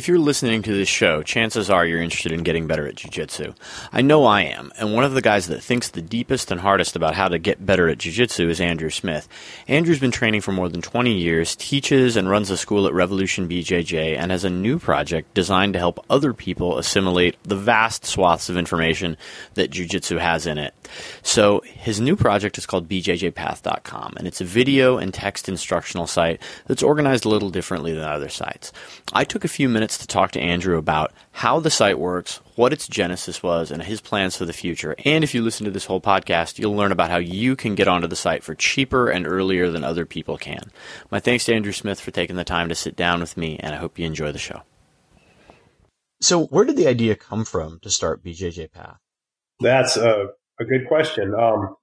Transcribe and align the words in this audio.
If 0.00 0.08
you're 0.08 0.18
listening 0.18 0.62
to 0.62 0.72
this 0.72 0.88
show, 0.88 1.22
chances 1.22 1.68
are 1.68 1.84
you're 1.84 2.00
interested 2.00 2.32
in 2.32 2.42
getting 2.42 2.66
better 2.66 2.86
at 2.86 2.94
jiu-jitsu. 2.94 3.52
I 3.92 4.00
know 4.00 4.24
I 4.24 4.44
am, 4.44 4.72
and 4.78 4.94
one 4.94 5.04
of 5.04 5.12
the 5.12 5.20
guys 5.20 5.48
that 5.48 5.62
thinks 5.62 5.90
the 5.90 6.00
deepest 6.00 6.50
and 6.50 6.58
hardest 6.58 6.96
about 6.96 7.14
how 7.14 7.28
to 7.28 7.38
get 7.38 7.66
better 7.66 7.86
at 7.86 7.98
jiu-jitsu 7.98 8.48
is 8.48 8.62
Andrew 8.62 8.88
Smith. 8.88 9.28
Andrew's 9.68 9.98
been 9.98 10.10
training 10.10 10.40
for 10.40 10.52
more 10.52 10.70
than 10.70 10.80
20 10.80 11.12
years, 11.12 11.54
teaches 11.54 12.16
and 12.16 12.30
runs 12.30 12.48
a 12.48 12.56
school 12.56 12.86
at 12.86 12.94
Revolution 12.94 13.46
BJJ, 13.46 14.16
and 14.16 14.30
has 14.30 14.42
a 14.42 14.48
new 14.48 14.78
project 14.78 15.34
designed 15.34 15.74
to 15.74 15.78
help 15.78 16.02
other 16.08 16.32
people 16.32 16.78
assimilate 16.78 17.36
the 17.42 17.54
vast 17.54 18.06
swaths 18.06 18.48
of 18.48 18.56
information 18.56 19.18
that 19.52 19.70
jiu-jitsu 19.70 20.16
has 20.16 20.46
in 20.46 20.56
it. 20.56 20.72
So 21.22 21.60
his 21.66 22.00
new 22.00 22.16
project 22.16 22.56
is 22.56 22.64
called 22.64 22.88
bjjpath.com, 22.88 24.14
and 24.16 24.26
it's 24.26 24.40
a 24.40 24.46
video 24.46 24.96
and 24.96 25.12
text 25.12 25.46
instructional 25.46 26.06
site 26.06 26.40
that's 26.68 26.82
organized 26.82 27.26
a 27.26 27.28
little 27.28 27.50
differently 27.50 27.92
than 27.92 28.04
other 28.04 28.30
sites. 28.30 28.72
I 29.12 29.24
took 29.24 29.44
a 29.44 29.48
few 29.48 29.68
minutes 29.68 29.89
minutes 29.90 29.98
to 29.98 30.06
talk 30.06 30.30
to 30.30 30.40
Andrew 30.40 30.78
about 30.78 31.12
how 31.32 31.58
the 31.58 31.68
site 31.70 31.98
works, 31.98 32.40
what 32.54 32.72
its 32.72 32.86
genesis 32.86 33.42
was, 33.42 33.72
and 33.72 33.82
his 33.82 34.00
plans 34.00 34.36
for 34.36 34.44
the 34.44 34.52
future. 34.52 34.94
And 35.04 35.24
if 35.24 35.34
you 35.34 35.42
listen 35.42 35.64
to 35.64 35.72
this 35.72 35.86
whole 35.86 36.00
podcast, 36.00 36.60
you'll 36.60 36.76
learn 36.76 36.92
about 36.92 37.10
how 37.10 37.16
you 37.16 37.56
can 37.56 37.74
get 37.74 37.88
onto 37.88 38.06
the 38.06 38.14
site 38.14 38.44
for 38.44 38.54
cheaper 38.54 39.08
and 39.08 39.26
earlier 39.26 39.68
than 39.68 39.82
other 39.82 40.06
people 40.06 40.38
can. 40.38 40.70
My 41.10 41.18
thanks 41.18 41.46
to 41.46 41.54
Andrew 41.54 41.72
Smith 41.72 42.00
for 42.00 42.12
taking 42.12 42.36
the 42.36 42.44
time 42.44 42.68
to 42.68 42.74
sit 42.76 42.94
down 42.94 43.18
with 43.18 43.36
me, 43.36 43.58
and 43.58 43.74
I 43.74 43.78
hope 43.78 43.98
you 43.98 44.06
enjoy 44.06 44.30
the 44.30 44.38
show. 44.38 44.62
So, 46.20 46.46
where 46.46 46.64
did 46.64 46.76
the 46.76 46.86
idea 46.86 47.16
come 47.16 47.44
from 47.44 47.80
to 47.80 47.90
start 47.90 48.22
BJJ 48.22 48.70
Path? 48.70 48.98
That's 49.58 49.96
a, 49.96 50.28
a 50.60 50.64
good 50.64 50.86
question. 50.86 51.34
Um, 51.34 51.74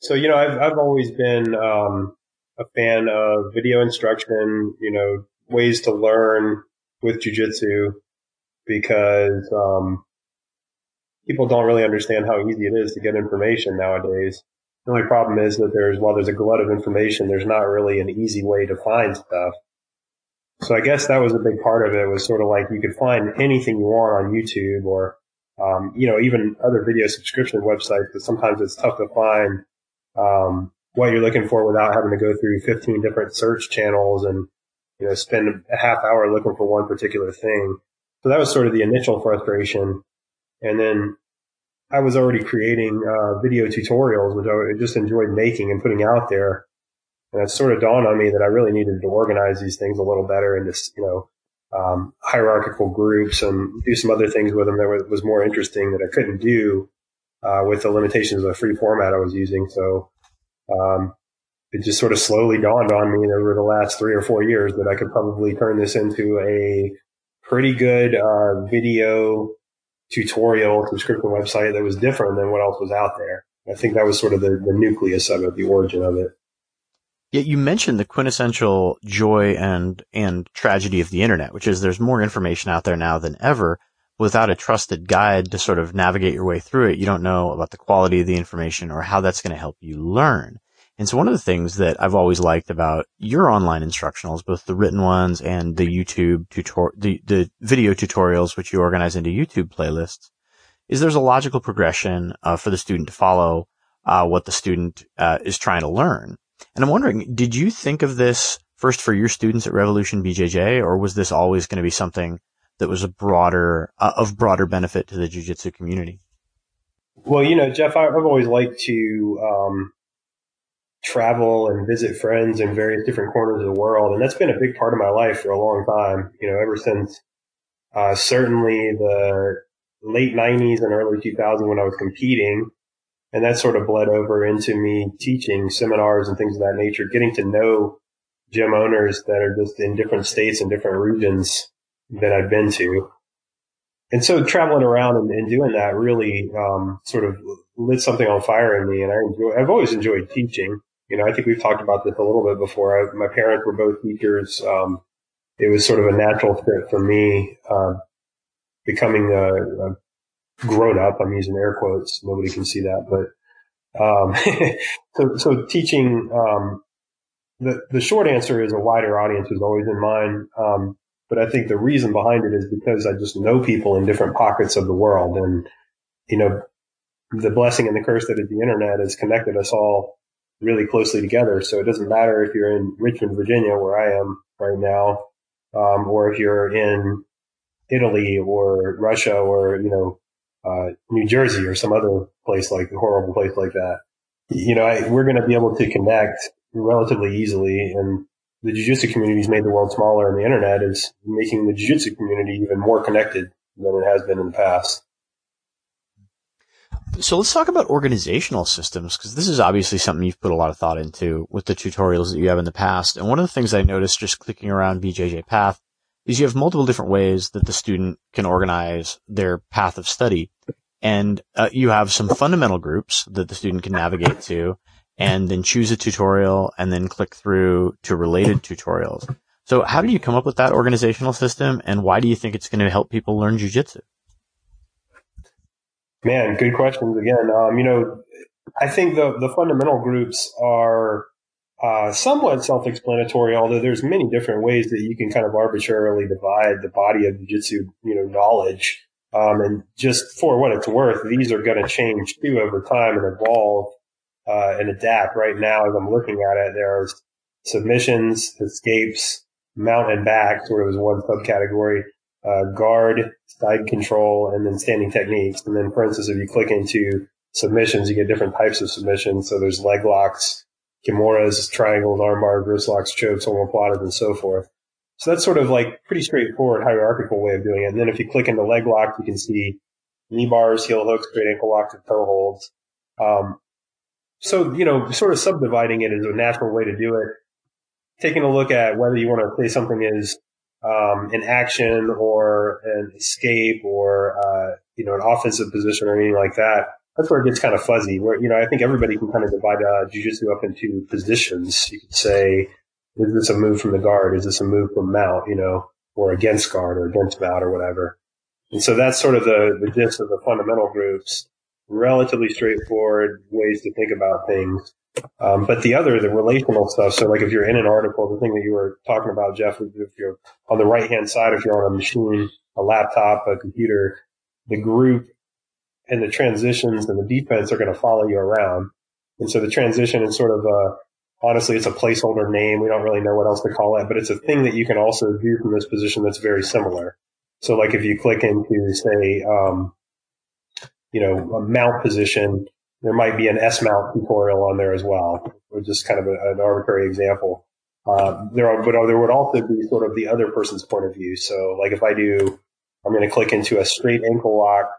so, 0.00 0.12
you 0.12 0.28
know, 0.28 0.36
I've, 0.36 0.58
I've 0.58 0.78
always 0.78 1.12
been 1.12 1.54
um, 1.54 2.14
a 2.58 2.64
fan 2.76 3.08
of 3.08 3.54
video 3.54 3.80
instruction, 3.80 4.74
you 4.80 4.90
know, 4.90 5.24
ways 5.48 5.80
to 5.82 5.94
learn 5.94 6.62
with 7.04 7.22
jujitsu 7.22 7.92
because 8.66 9.48
um, 9.54 10.02
people 11.28 11.46
don't 11.46 11.66
really 11.66 11.84
understand 11.84 12.24
how 12.24 12.48
easy 12.48 12.66
it 12.66 12.72
is 12.74 12.94
to 12.94 13.00
get 13.00 13.14
information 13.14 13.76
nowadays. 13.76 14.42
The 14.86 14.92
only 14.92 15.06
problem 15.06 15.38
is 15.38 15.58
that 15.58 15.72
there's 15.72 16.00
while 16.00 16.14
there's 16.14 16.28
a 16.28 16.32
glut 16.32 16.60
of 16.60 16.70
information, 16.70 17.28
there's 17.28 17.46
not 17.46 17.60
really 17.60 18.00
an 18.00 18.08
easy 18.08 18.42
way 18.42 18.66
to 18.66 18.76
find 18.76 19.16
stuff. 19.16 19.52
So 20.62 20.74
I 20.74 20.80
guess 20.80 21.06
that 21.08 21.18
was 21.18 21.34
a 21.34 21.38
big 21.38 21.60
part 21.62 21.86
of 21.86 21.94
it. 21.94 22.08
Was 22.08 22.26
sort 22.26 22.40
of 22.40 22.48
like 22.48 22.66
you 22.70 22.80
could 22.80 22.96
find 22.96 23.32
anything 23.40 23.78
you 23.78 23.84
want 23.84 24.26
on 24.26 24.32
YouTube 24.32 24.84
or 24.84 25.16
um, 25.62 25.92
you 25.94 26.06
know 26.06 26.18
even 26.18 26.56
other 26.64 26.84
video 26.86 27.06
subscription 27.06 27.60
websites, 27.60 28.06
but 28.12 28.22
sometimes 28.22 28.60
it's 28.62 28.76
tough 28.76 28.96
to 28.96 29.08
find 29.14 29.60
um, 30.16 30.72
what 30.94 31.12
you're 31.12 31.22
looking 31.22 31.48
for 31.48 31.66
without 31.66 31.94
having 31.94 32.10
to 32.10 32.16
go 32.16 32.34
through 32.40 32.60
15 32.60 33.02
different 33.02 33.36
search 33.36 33.68
channels 33.68 34.24
and 34.24 34.48
you 35.04 35.10
know, 35.10 35.14
spend 35.14 35.64
a 35.70 35.76
half 35.76 35.98
hour 35.98 36.32
looking 36.32 36.56
for 36.56 36.66
one 36.66 36.88
particular 36.88 37.30
thing. 37.30 37.76
So 38.22 38.30
that 38.30 38.38
was 38.38 38.50
sort 38.50 38.66
of 38.66 38.72
the 38.72 38.80
initial 38.80 39.20
frustration. 39.20 40.02
And 40.62 40.80
then 40.80 41.16
I 41.90 42.00
was 42.00 42.16
already 42.16 42.42
creating 42.42 43.02
uh, 43.06 43.38
video 43.40 43.66
tutorials, 43.66 44.34
which 44.34 44.46
I 44.46 44.78
just 44.78 44.96
enjoyed 44.96 45.28
making 45.28 45.70
and 45.70 45.82
putting 45.82 46.02
out 46.02 46.30
there. 46.30 46.64
And 47.34 47.42
it 47.42 47.50
sort 47.50 47.74
of 47.74 47.82
dawned 47.82 48.06
on 48.06 48.16
me 48.16 48.30
that 48.30 48.40
I 48.40 48.46
really 48.46 48.72
needed 48.72 49.02
to 49.02 49.08
organize 49.08 49.60
these 49.60 49.76
things 49.76 49.98
a 49.98 50.02
little 50.02 50.26
better 50.26 50.64
just, 50.64 50.96
you 50.96 51.02
know, 51.02 51.28
um, 51.78 52.14
hierarchical 52.20 52.88
groups 52.88 53.42
and 53.42 53.82
do 53.84 53.94
some 53.94 54.10
other 54.10 54.30
things 54.30 54.54
with 54.54 54.66
them 54.66 54.78
that 54.78 55.08
was 55.10 55.22
more 55.22 55.44
interesting 55.44 55.92
that 55.92 56.02
I 56.02 56.10
couldn't 56.14 56.40
do 56.40 56.88
uh, 57.42 57.64
with 57.66 57.82
the 57.82 57.90
limitations 57.90 58.42
of 58.42 58.48
the 58.48 58.54
free 58.54 58.74
format 58.74 59.12
I 59.12 59.18
was 59.18 59.34
using. 59.34 59.68
So 59.68 60.08
um, 60.72 61.12
it 61.74 61.82
just 61.82 61.98
sort 61.98 62.12
of 62.12 62.20
slowly 62.20 62.60
dawned 62.60 62.92
on 62.92 63.20
me 63.20 63.26
over 63.26 63.52
the 63.52 63.62
last 63.62 63.98
three 63.98 64.14
or 64.14 64.22
four 64.22 64.44
years 64.44 64.72
that 64.74 64.86
I 64.88 64.94
could 64.94 65.10
probably 65.10 65.56
turn 65.56 65.76
this 65.76 65.96
into 65.96 66.38
a 66.38 66.92
pretty 67.42 67.74
good 67.74 68.14
uh, 68.14 68.64
video 68.66 69.50
tutorial 70.12 70.86
subscription 70.88 71.30
website 71.30 71.72
that 71.72 71.82
was 71.82 71.96
different 71.96 72.36
than 72.36 72.52
what 72.52 72.60
else 72.60 72.76
was 72.80 72.92
out 72.92 73.14
there. 73.18 73.44
I 73.68 73.74
think 73.76 73.94
that 73.94 74.04
was 74.04 74.20
sort 74.20 74.34
of 74.34 74.40
the, 74.40 74.50
the 74.50 74.72
nucleus 74.72 75.28
of 75.30 75.42
it, 75.42 75.56
the 75.56 75.64
origin 75.64 76.04
of 76.04 76.16
it. 76.16 76.28
Yeah, 77.32 77.40
you 77.40 77.58
mentioned 77.58 77.98
the 77.98 78.04
quintessential 78.04 78.96
joy 79.04 79.54
and 79.54 80.00
and 80.12 80.48
tragedy 80.54 81.00
of 81.00 81.10
the 81.10 81.24
internet, 81.24 81.52
which 81.52 81.66
is 81.66 81.80
there's 81.80 81.98
more 81.98 82.22
information 82.22 82.70
out 82.70 82.84
there 82.84 82.96
now 82.96 83.18
than 83.18 83.36
ever. 83.40 83.80
Without 84.16 84.48
a 84.48 84.54
trusted 84.54 85.08
guide 85.08 85.50
to 85.50 85.58
sort 85.58 85.80
of 85.80 85.92
navigate 85.92 86.34
your 86.34 86.44
way 86.44 86.60
through 86.60 86.90
it, 86.90 86.98
you 86.98 87.06
don't 87.06 87.24
know 87.24 87.50
about 87.50 87.70
the 87.70 87.76
quality 87.76 88.20
of 88.20 88.28
the 88.28 88.36
information 88.36 88.92
or 88.92 89.02
how 89.02 89.20
that's 89.20 89.42
going 89.42 89.50
to 89.50 89.58
help 89.58 89.76
you 89.80 89.96
learn. 89.96 90.60
And 90.96 91.08
so 91.08 91.16
one 91.16 91.26
of 91.26 91.34
the 91.34 91.38
things 91.38 91.76
that 91.76 92.00
I've 92.00 92.14
always 92.14 92.38
liked 92.38 92.70
about 92.70 93.06
your 93.18 93.50
online 93.50 93.82
instructionals, 93.82 94.44
both 94.44 94.64
the 94.64 94.76
written 94.76 95.02
ones 95.02 95.40
and 95.40 95.76
the 95.76 95.86
YouTube 95.86 96.48
tutor, 96.50 96.92
the, 96.96 97.20
the 97.24 97.50
video 97.60 97.94
tutorials, 97.94 98.56
which 98.56 98.72
you 98.72 98.80
organize 98.80 99.16
into 99.16 99.30
YouTube 99.30 99.74
playlists, 99.74 100.30
is 100.88 101.00
there's 101.00 101.16
a 101.16 101.20
logical 101.20 101.60
progression 101.60 102.34
uh, 102.42 102.56
for 102.56 102.70
the 102.70 102.78
student 102.78 103.08
to 103.08 103.14
follow 103.14 103.66
uh, 104.04 104.24
what 104.24 104.44
the 104.44 104.52
student 104.52 105.04
uh, 105.18 105.38
is 105.44 105.58
trying 105.58 105.80
to 105.80 105.88
learn. 105.88 106.36
And 106.76 106.84
I'm 106.84 106.90
wondering, 106.90 107.34
did 107.34 107.54
you 107.54 107.70
think 107.70 108.02
of 108.02 108.16
this 108.16 108.58
first 108.76 109.00
for 109.00 109.12
your 109.12 109.28
students 109.28 109.66
at 109.66 109.72
Revolution 109.72 110.22
BJJ, 110.22 110.80
or 110.80 110.98
was 110.98 111.14
this 111.14 111.32
always 111.32 111.66
going 111.66 111.78
to 111.78 111.82
be 111.82 111.90
something 111.90 112.38
that 112.78 112.88
was 112.88 113.02
a 113.02 113.08
broader 113.08 113.92
uh, 113.98 114.12
of 114.16 114.36
broader 114.36 114.66
benefit 114.66 115.08
to 115.08 115.16
the 115.16 115.26
jiu-jitsu 115.26 115.70
community? 115.72 116.20
Well, 117.24 117.42
you 117.42 117.56
know, 117.56 117.70
Jeff, 117.70 117.96
I've 117.96 118.14
always 118.14 118.46
liked 118.46 118.78
to 118.80 119.40
um, 119.42 119.92
travel 121.04 121.68
and 121.68 121.86
visit 121.86 122.16
friends 122.16 122.60
in 122.60 122.74
various 122.74 123.04
different 123.04 123.32
corners 123.32 123.60
of 123.60 123.66
the 123.66 123.80
world. 123.80 124.12
And 124.12 124.22
that's 124.22 124.34
been 124.34 124.50
a 124.50 124.58
big 124.58 124.74
part 124.76 124.94
of 124.94 124.98
my 124.98 125.10
life 125.10 125.40
for 125.40 125.50
a 125.50 125.58
long 125.58 125.84
time, 125.84 126.30
you 126.40 126.50
know, 126.50 126.58
ever 126.58 126.76
since, 126.76 127.20
uh, 127.94 128.14
certainly 128.14 128.92
the 128.98 129.56
late 130.02 130.34
nineties 130.34 130.80
and 130.80 130.92
early 130.92 131.18
2000s 131.18 131.66
when 131.68 131.78
I 131.78 131.84
was 131.84 131.94
competing. 131.96 132.70
And 133.32 133.44
that 133.44 133.58
sort 133.58 133.76
of 133.76 133.86
bled 133.86 134.08
over 134.08 134.46
into 134.46 134.76
me 134.76 135.10
teaching 135.20 135.68
seminars 135.68 136.28
and 136.28 136.38
things 136.38 136.56
of 136.56 136.60
that 136.60 136.76
nature, 136.76 137.04
getting 137.12 137.34
to 137.34 137.44
know 137.44 137.98
gym 138.52 138.72
owners 138.72 139.24
that 139.26 139.42
are 139.42 139.56
just 139.60 139.80
in 139.80 139.96
different 139.96 140.26
states 140.26 140.60
and 140.60 140.70
different 140.70 140.98
regions 140.98 141.68
that 142.10 142.32
I've 142.32 142.48
been 142.48 142.70
to. 142.72 143.10
And 144.12 144.24
so 144.24 144.44
traveling 144.44 144.84
around 144.84 145.16
and, 145.16 145.30
and 145.30 145.50
doing 145.50 145.72
that 145.72 145.96
really 145.96 146.50
um, 146.56 147.00
sort 147.04 147.24
of 147.24 147.36
lit 147.76 148.00
something 148.00 148.26
on 148.26 148.40
fire 148.40 148.80
in 148.80 148.88
me. 148.88 149.02
And 149.02 149.10
I 149.10 149.16
enjoy, 149.16 149.60
I've 149.60 149.70
always 149.70 149.92
enjoyed 149.92 150.30
teaching 150.30 150.80
you 151.14 151.18
know, 151.18 151.30
I 151.30 151.32
think 151.32 151.46
we've 151.46 151.62
talked 151.62 151.80
about 151.80 152.02
this 152.02 152.16
a 152.18 152.22
little 152.24 152.44
bit 152.44 152.58
before. 152.58 152.98
I, 152.98 153.14
my 153.14 153.32
parents 153.32 153.64
were 153.64 153.72
both 153.72 154.02
teachers. 154.02 154.60
Um, 154.66 155.00
it 155.60 155.70
was 155.70 155.86
sort 155.86 156.00
of 156.00 156.06
a 156.06 156.16
natural 156.16 156.56
fit 156.56 156.90
for 156.90 156.98
me, 156.98 157.56
uh, 157.70 157.94
becoming 158.84 159.30
a, 159.30 159.54
a, 159.54 159.96
grown 160.58 160.98
up. 160.98 161.20
I'm 161.20 161.32
using 161.32 161.54
air 161.54 161.76
quotes. 161.78 162.20
Nobody 162.24 162.50
can 162.50 162.64
see 162.64 162.80
that, 162.80 163.06
but, 163.08 164.02
um, 164.02 164.34
so, 165.14 165.36
so 165.36 165.66
teaching, 165.66 166.30
um, 166.34 166.82
the, 167.60 167.80
the 167.92 168.00
short 168.00 168.26
answer 168.26 168.60
is 168.60 168.72
a 168.72 168.80
wider 168.80 169.20
audience 169.20 169.48
was 169.48 169.62
always 169.62 169.86
in 169.86 170.00
mind. 170.00 170.48
Um, 170.58 170.96
but 171.30 171.38
I 171.38 171.48
think 171.48 171.68
the 171.68 171.78
reason 171.78 172.12
behind 172.12 172.44
it 172.44 172.56
is 172.56 172.66
because 172.68 173.06
I 173.06 173.12
just 173.12 173.36
know 173.36 173.60
people 173.60 173.94
in 173.94 174.04
different 174.04 174.34
pockets 174.34 174.74
of 174.74 174.86
the 174.86 174.92
world 174.92 175.36
and, 175.36 175.68
you 176.28 176.38
know, 176.38 176.62
the 177.30 177.50
blessing 177.50 177.86
and 177.86 177.96
the 177.96 178.02
curse 178.02 178.26
that 178.26 178.40
is 178.40 178.48
the 178.48 178.60
internet 178.60 178.98
has 178.98 179.14
connected 179.14 179.56
us 179.56 179.70
all 179.70 180.18
really 180.64 180.86
closely 180.86 181.20
together. 181.20 181.62
So 181.62 181.80
it 181.80 181.84
doesn't 181.84 182.08
matter 182.08 182.42
if 182.42 182.54
you're 182.54 182.76
in 182.76 182.96
Richmond, 182.98 183.36
Virginia, 183.36 183.76
where 183.76 183.98
I 183.98 184.18
am 184.18 184.42
right 184.58 184.78
now, 184.78 185.24
um, 185.74 186.08
or 186.08 186.32
if 186.32 186.38
you're 186.38 186.74
in 186.74 187.24
Italy 187.90 188.38
or 188.38 188.96
Russia 188.98 189.34
or, 189.34 189.80
you 189.80 189.90
know, 189.90 190.20
uh, 190.64 190.94
New 191.10 191.26
Jersey 191.26 191.66
or 191.66 191.74
some 191.74 191.92
other 191.92 192.26
place 192.46 192.70
like 192.70 192.90
horrible 192.90 193.34
place 193.34 193.52
like 193.56 193.72
that. 193.72 193.98
You 194.50 194.74
know, 194.74 194.84
I, 194.84 195.08
we're 195.08 195.24
going 195.24 195.36
to 195.36 195.46
be 195.46 195.54
able 195.54 195.76
to 195.76 195.90
connect 195.90 196.50
relatively 196.72 197.36
easily 197.36 197.92
and 197.92 198.26
the 198.62 198.72
jiu-jitsu 198.72 199.12
community 199.12 199.40
has 199.40 199.48
made 199.48 199.62
the 199.62 199.70
world 199.70 199.92
smaller 199.92 200.28
and 200.28 200.38
the 200.38 200.44
internet 200.44 200.82
is 200.82 201.12
making 201.24 201.66
the 201.66 201.74
jiu-jitsu 201.74 202.16
community 202.16 202.58
even 202.62 202.80
more 202.80 203.04
connected 203.04 203.52
than 203.76 204.02
it 204.02 204.06
has 204.06 204.22
been 204.22 204.38
in 204.38 204.46
the 204.46 204.52
past. 204.52 205.02
So 207.20 207.36
let's 207.36 207.52
talk 207.52 207.68
about 207.68 207.86
organizational 207.86 208.64
systems 208.64 209.16
because 209.16 209.34
this 209.34 209.46
is 209.46 209.60
obviously 209.60 209.98
something 209.98 210.24
you've 210.24 210.40
put 210.40 210.50
a 210.50 210.56
lot 210.56 210.70
of 210.70 210.76
thought 210.76 210.98
into 210.98 211.46
with 211.48 211.64
the 211.66 211.74
tutorials 211.74 212.32
that 212.32 212.38
you 212.38 212.48
have 212.48 212.58
in 212.58 212.64
the 212.64 212.72
past. 212.72 213.16
And 213.16 213.28
one 213.28 213.38
of 213.38 213.44
the 213.44 213.52
things 213.52 213.72
I 213.72 213.82
noticed 213.82 214.18
just 214.18 214.40
clicking 214.40 214.68
around 214.68 215.00
BJJ 215.00 215.46
Path 215.46 215.80
is 216.26 216.40
you 216.40 216.46
have 216.46 216.56
multiple 216.56 216.86
different 216.86 217.10
ways 217.10 217.50
that 217.50 217.66
the 217.66 217.72
student 217.72 218.18
can 218.32 218.46
organize 218.46 219.20
their 219.28 219.58
path 219.70 219.96
of 219.96 220.08
study. 220.08 220.50
And 221.02 221.40
uh, 221.54 221.68
you 221.70 221.90
have 221.90 222.10
some 222.10 222.28
fundamental 222.28 222.78
groups 222.78 223.24
that 223.30 223.48
the 223.48 223.54
student 223.54 223.84
can 223.84 223.92
navigate 223.92 224.40
to 224.42 224.78
and 225.16 225.48
then 225.48 225.62
choose 225.62 225.90
a 225.92 225.96
tutorial 225.96 226.72
and 226.78 226.92
then 226.92 227.08
click 227.08 227.34
through 227.34 227.96
to 228.02 228.16
related 228.16 228.62
tutorials. 228.62 229.32
So 229.66 229.82
how 229.82 230.02
did 230.02 230.10
you 230.10 230.18
come 230.18 230.34
up 230.34 230.46
with 230.46 230.56
that 230.56 230.72
organizational 230.72 231.32
system 231.32 231.80
and 231.84 232.02
why 232.02 232.20
do 232.20 232.28
you 232.28 232.34
think 232.34 232.54
it's 232.54 232.68
going 232.68 232.84
to 232.84 232.90
help 232.90 233.10
people 233.10 233.38
learn 233.38 233.58
jujitsu? 233.58 234.00
Man, 236.24 236.56
good 236.56 236.74
questions 236.74 237.16
again. 237.18 237.50
Um, 237.54 237.78
you 237.78 237.84
know, 237.84 238.22
I 238.80 238.88
think 238.88 239.14
the, 239.14 239.38
the 239.38 239.50
fundamental 239.54 240.00
groups 240.02 240.52
are 240.60 241.26
uh, 241.82 242.12
somewhat 242.12 242.64
self-explanatory, 242.64 243.54
although 243.54 243.80
there's 243.80 244.02
many 244.02 244.28
different 244.30 244.62
ways 244.62 244.90
that 244.90 245.00
you 245.00 245.16
can 245.16 245.30
kind 245.30 245.44
of 245.44 245.54
arbitrarily 245.54 246.26
divide 246.26 246.82
the 246.82 246.88
body 246.88 247.26
of 247.26 247.38
jiu-jitsu, 247.38 247.86
you 248.04 248.14
know, 248.14 248.24
knowledge. 248.24 249.06
Um, 249.34 249.60
and 249.60 249.82
just 249.98 250.38
for 250.38 250.58
what 250.58 250.72
it's 250.72 250.88
worth, 250.88 251.28
these 251.28 251.52
are 251.52 251.62
going 251.62 251.82
to 251.82 251.88
change 251.88 252.36
too 252.40 252.58
over 252.60 252.80
time 252.80 253.18
and 253.18 253.36
evolve 253.36 253.92
uh, 254.48 254.76
and 254.78 254.88
adapt. 254.88 255.36
Right 255.36 255.58
now, 255.58 255.86
as 255.86 255.94
I'm 255.94 256.10
looking 256.10 256.38
at 256.50 256.56
it, 256.56 256.72
there's 256.74 257.20
submissions, 257.64 258.54
escapes, 258.60 259.44
mount 259.76 260.12
and 260.12 260.24
back, 260.24 260.66
sort 260.66 260.86
of 260.86 260.94
as 260.94 260.98
one 260.98 261.20
subcategory, 261.22 262.02
uh, 262.44 262.64
guard, 262.76 263.32
side 263.46 263.86
control, 263.86 264.52
and 264.54 264.66
then 264.66 264.78
standing 264.78 265.10
techniques. 265.10 265.62
And 265.66 265.76
then, 265.76 265.90
for 265.92 266.04
instance, 266.04 266.28
if 266.28 266.36
you 266.36 266.46
click 266.46 266.70
into 266.70 267.26
submissions, 267.52 268.08
you 268.08 268.16
get 268.16 268.28
different 268.28 268.56
types 268.56 268.80
of 268.80 268.90
submissions. 268.90 269.48
So 269.48 269.58
there's 269.58 269.80
leg 269.80 270.04
locks, 270.04 270.64
kimuras, 271.08 271.70
triangles, 271.70 272.20
armbars, 272.20 272.66
wrist 272.66 272.88
locks, 272.88 273.14
chokes, 273.14 273.46
omoplatas, 273.46 274.00
and 274.00 274.12
so 274.12 274.34
forth. 274.34 274.68
So 275.16 275.30
that's 275.30 275.44
sort 275.44 275.58
of 275.58 275.70
like 275.70 276.04
pretty 276.06 276.22
straightforward 276.22 276.82
hierarchical 276.82 277.40
way 277.40 277.54
of 277.54 277.62
doing 277.62 277.84
it. 277.84 277.92
And 277.92 278.00
then 278.00 278.08
if 278.08 278.18
you 278.18 278.28
click 278.28 278.48
into 278.48 278.64
leg 278.64 278.86
lock, 278.86 279.14
you 279.18 279.24
can 279.24 279.38
see 279.38 279.78
knee 280.30 280.46
bars, 280.46 280.86
heel 280.86 281.04
hooks, 281.04 281.28
straight 281.30 281.46
ankle 281.50 281.70
locks, 281.70 281.94
and 281.94 282.02
toe 282.06 282.24
holds. 282.24 282.72
Um, 283.20 283.58
so, 284.40 284.72
you 284.74 284.84
know, 284.84 285.10
sort 285.10 285.32
of 285.32 285.38
subdividing 285.38 286.02
it 286.02 286.12
is 286.12 286.26
a 286.26 286.34
natural 286.34 286.74
way 286.74 286.84
to 286.84 286.96
do 286.96 287.14
it. 287.14 287.28
Taking 288.20 288.42
a 288.42 288.52
look 288.52 288.70
at 288.70 288.98
whether 288.98 289.16
you 289.16 289.28
want 289.28 289.40
to 289.40 289.62
say 289.62 289.72
something 289.72 290.02
is 290.02 290.38
um, 290.84 291.30
an 291.32 291.42
action 291.42 292.10
or 292.10 292.80
an 292.84 293.12
escape 293.16 293.82
or, 293.84 294.36
uh, 294.38 294.76
you 294.96 295.04
know, 295.04 295.14
an 295.14 295.22
offensive 295.24 295.72
position 295.72 296.08
or 296.08 296.16
anything 296.18 296.36
like 296.36 296.56
that. 296.56 296.86
That's 297.16 297.30
where 297.30 297.40
it 297.40 297.44
gets 297.44 297.60
kind 297.60 297.74
of 297.74 297.82
fuzzy. 297.82 298.18
Where, 298.18 298.40
you 298.40 298.48
know, 298.48 298.56
I 298.56 298.66
think 298.66 298.82
everybody 298.82 299.16
can 299.16 299.30
kind 299.30 299.44
of 299.44 299.50
divide 299.50 299.78
uh, 299.78 300.06
jujitsu 300.06 300.54
up 300.54 300.64
into 300.64 301.06
positions. 301.08 301.90
You 301.90 302.00
could 302.00 302.14
say, 302.14 302.68
is 303.16 303.32
this 303.32 303.50
a 303.50 303.54
move 303.54 303.80
from 303.80 303.92
the 303.92 303.98
guard? 303.98 304.36
Is 304.36 304.44
this 304.44 304.60
a 304.60 304.64
move 304.64 304.90
from 304.94 305.12
mount, 305.12 305.48
you 305.48 305.54
know, 305.54 305.90
or 306.16 306.32
against 306.32 306.72
guard 306.72 306.98
or 306.98 307.06
against 307.06 307.40
mount 307.40 307.62
or 307.62 307.70
whatever? 307.70 308.18
And 308.72 308.82
so 308.82 308.94
that's 308.94 309.20
sort 309.20 309.36
of 309.36 309.44
the, 309.44 309.78
the 309.80 309.90
gist 309.90 310.20
of 310.20 310.28
the 310.28 310.40
fundamental 310.44 310.90
groups. 310.92 311.48
Relatively 311.88 312.48
straightforward 312.48 313.44
ways 313.50 313.82
to 313.82 313.92
think 313.92 314.10
about 314.10 314.46
things. 314.46 314.94
Um, 315.38 315.64
but 315.64 315.82
the 315.82 315.94
other, 315.94 316.20
the 316.20 316.30
relational 316.30 316.88
stuff. 316.88 317.14
So 317.14 317.28
like 317.28 317.40
if 317.40 317.52
you're 317.52 317.68
in 317.68 317.76
an 317.76 317.86
article, 317.86 318.34
the 318.34 318.40
thing 318.40 318.54
that 318.54 318.62
you 318.64 318.72
were 318.72 318.98
talking 319.06 319.30
about, 319.30 319.56
Jeff, 319.56 319.80
if 319.80 320.10
you're 320.18 320.38
on 320.68 320.78
the 320.78 320.86
right 320.86 321.08
hand 321.08 321.30
side, 321.30 321.52
if 321.52 321.64
you're 321.64 321.84
on 321.84 321.92
a 321.92 321.96
machine, 321.96 322.50
a 322.76 322.82
laptop, 322.82 323.46
a 323.46 323.56
computer, 323.56 324.18
the 324.66 324.80
group 324.80 325.28
and 326.08 326.22
the 326.22 326.28
transitions 326.28 327.08
and 327.08 327.18
the 327.18 327.40
defense 327.40 327.70
are 327.70 327.78
going 327.78 327.92
to 327.92 327.98
follow 327.98 328.26
you 328.26 328.36
around. 328.36 328.90
And 329.38 329.50
so 329.50 329.60
the 329.60 329.70
transition 329.70 330.22
is 330.22 330.36
sort 330.36 330.50
of 330.50 330.64
a, 330.64 330.96
honestly, 331.46 331.76
it's 331.76 331.86
a 331.86 331.92
placeholder 331.92 332.50
name. 332.50 332.80
We 332.80 332.88
don't 332.88 333.02
really 333.02 333.20
know 333.20 333.34
what 333.34 333.46
else 333.46 333.62
to 333.62 333.68
call 333.70 333.96
it, 333.98 334.08
but 334.08 334.16
it's 334.16 334.30
a 334.30 334.38
thing 334.38 334.64
that 334.64 334.74
you 334.74 334.86
can 334.86 334.96
also 334.96 335.32
do 335.38 335.58
from 335.58 335.72
this 335.72 335.86
position 335.86 336.22
that's 336.22 336.38
very 336.38 336.62
similar. 336.62 337.16
So 337.60 337.76
like 337.76 337.94
if 337.94 338.04
you 338.04 338.18
click 338.18 338.42
into 338.42 338.92
say, 338.94 339.42
um, 339.42 339.92
you 341.14 341.20
know, 341.20 341.54
a 341.54 341.60
mount 341.60 342.02
position, 342.02 342.66
there 343.02 343.12
might 343.12 343.36
be 343.36 343.46
an 343.46 343.56
S 343.56 343.80
mount 343.80 344.14
tutorial 344.14 344.64
on 344.64 344.76
there 344.76 344.92
as 344.92 345.04
well, 345.04 345.54
which 345.68 345.88
is 345.88 346.02
kind 346.02 346.18
of 346.18 346.26
a, 346.26 346.32
an 346.52 346.60
arbitrary 346.60 347.06
example. 347.06 347.64
Uh, 348.04 348.46
there 348.52 348.68
are, 348.68 348.82
but 348.82 348.92
there 349.06 349.16
would 349.16 349.30
also 349.30 349.64
be 349.64 349.80
sort 349.88 350.10
of 350.10 350.16
the 350.16 350.26
other 350.26 350.50
person's 350.50 350.84
point 350.84 351.06
of 351.06 351.14
view. 351.14 351.36
So 351.36 351.78
like 351.80 351.92
if 351.92 352.02
I 352.02 352.14
do, 352.14 352.58
I'm 353.06 353.12
going 353.12 353.22
to 353.22 353.32
click 353.32 353.52
into 353.52 353.78
a 353.78 353.84
straight 353.84 354.22
ankle 354.24 354.58
lock 354.58 354.90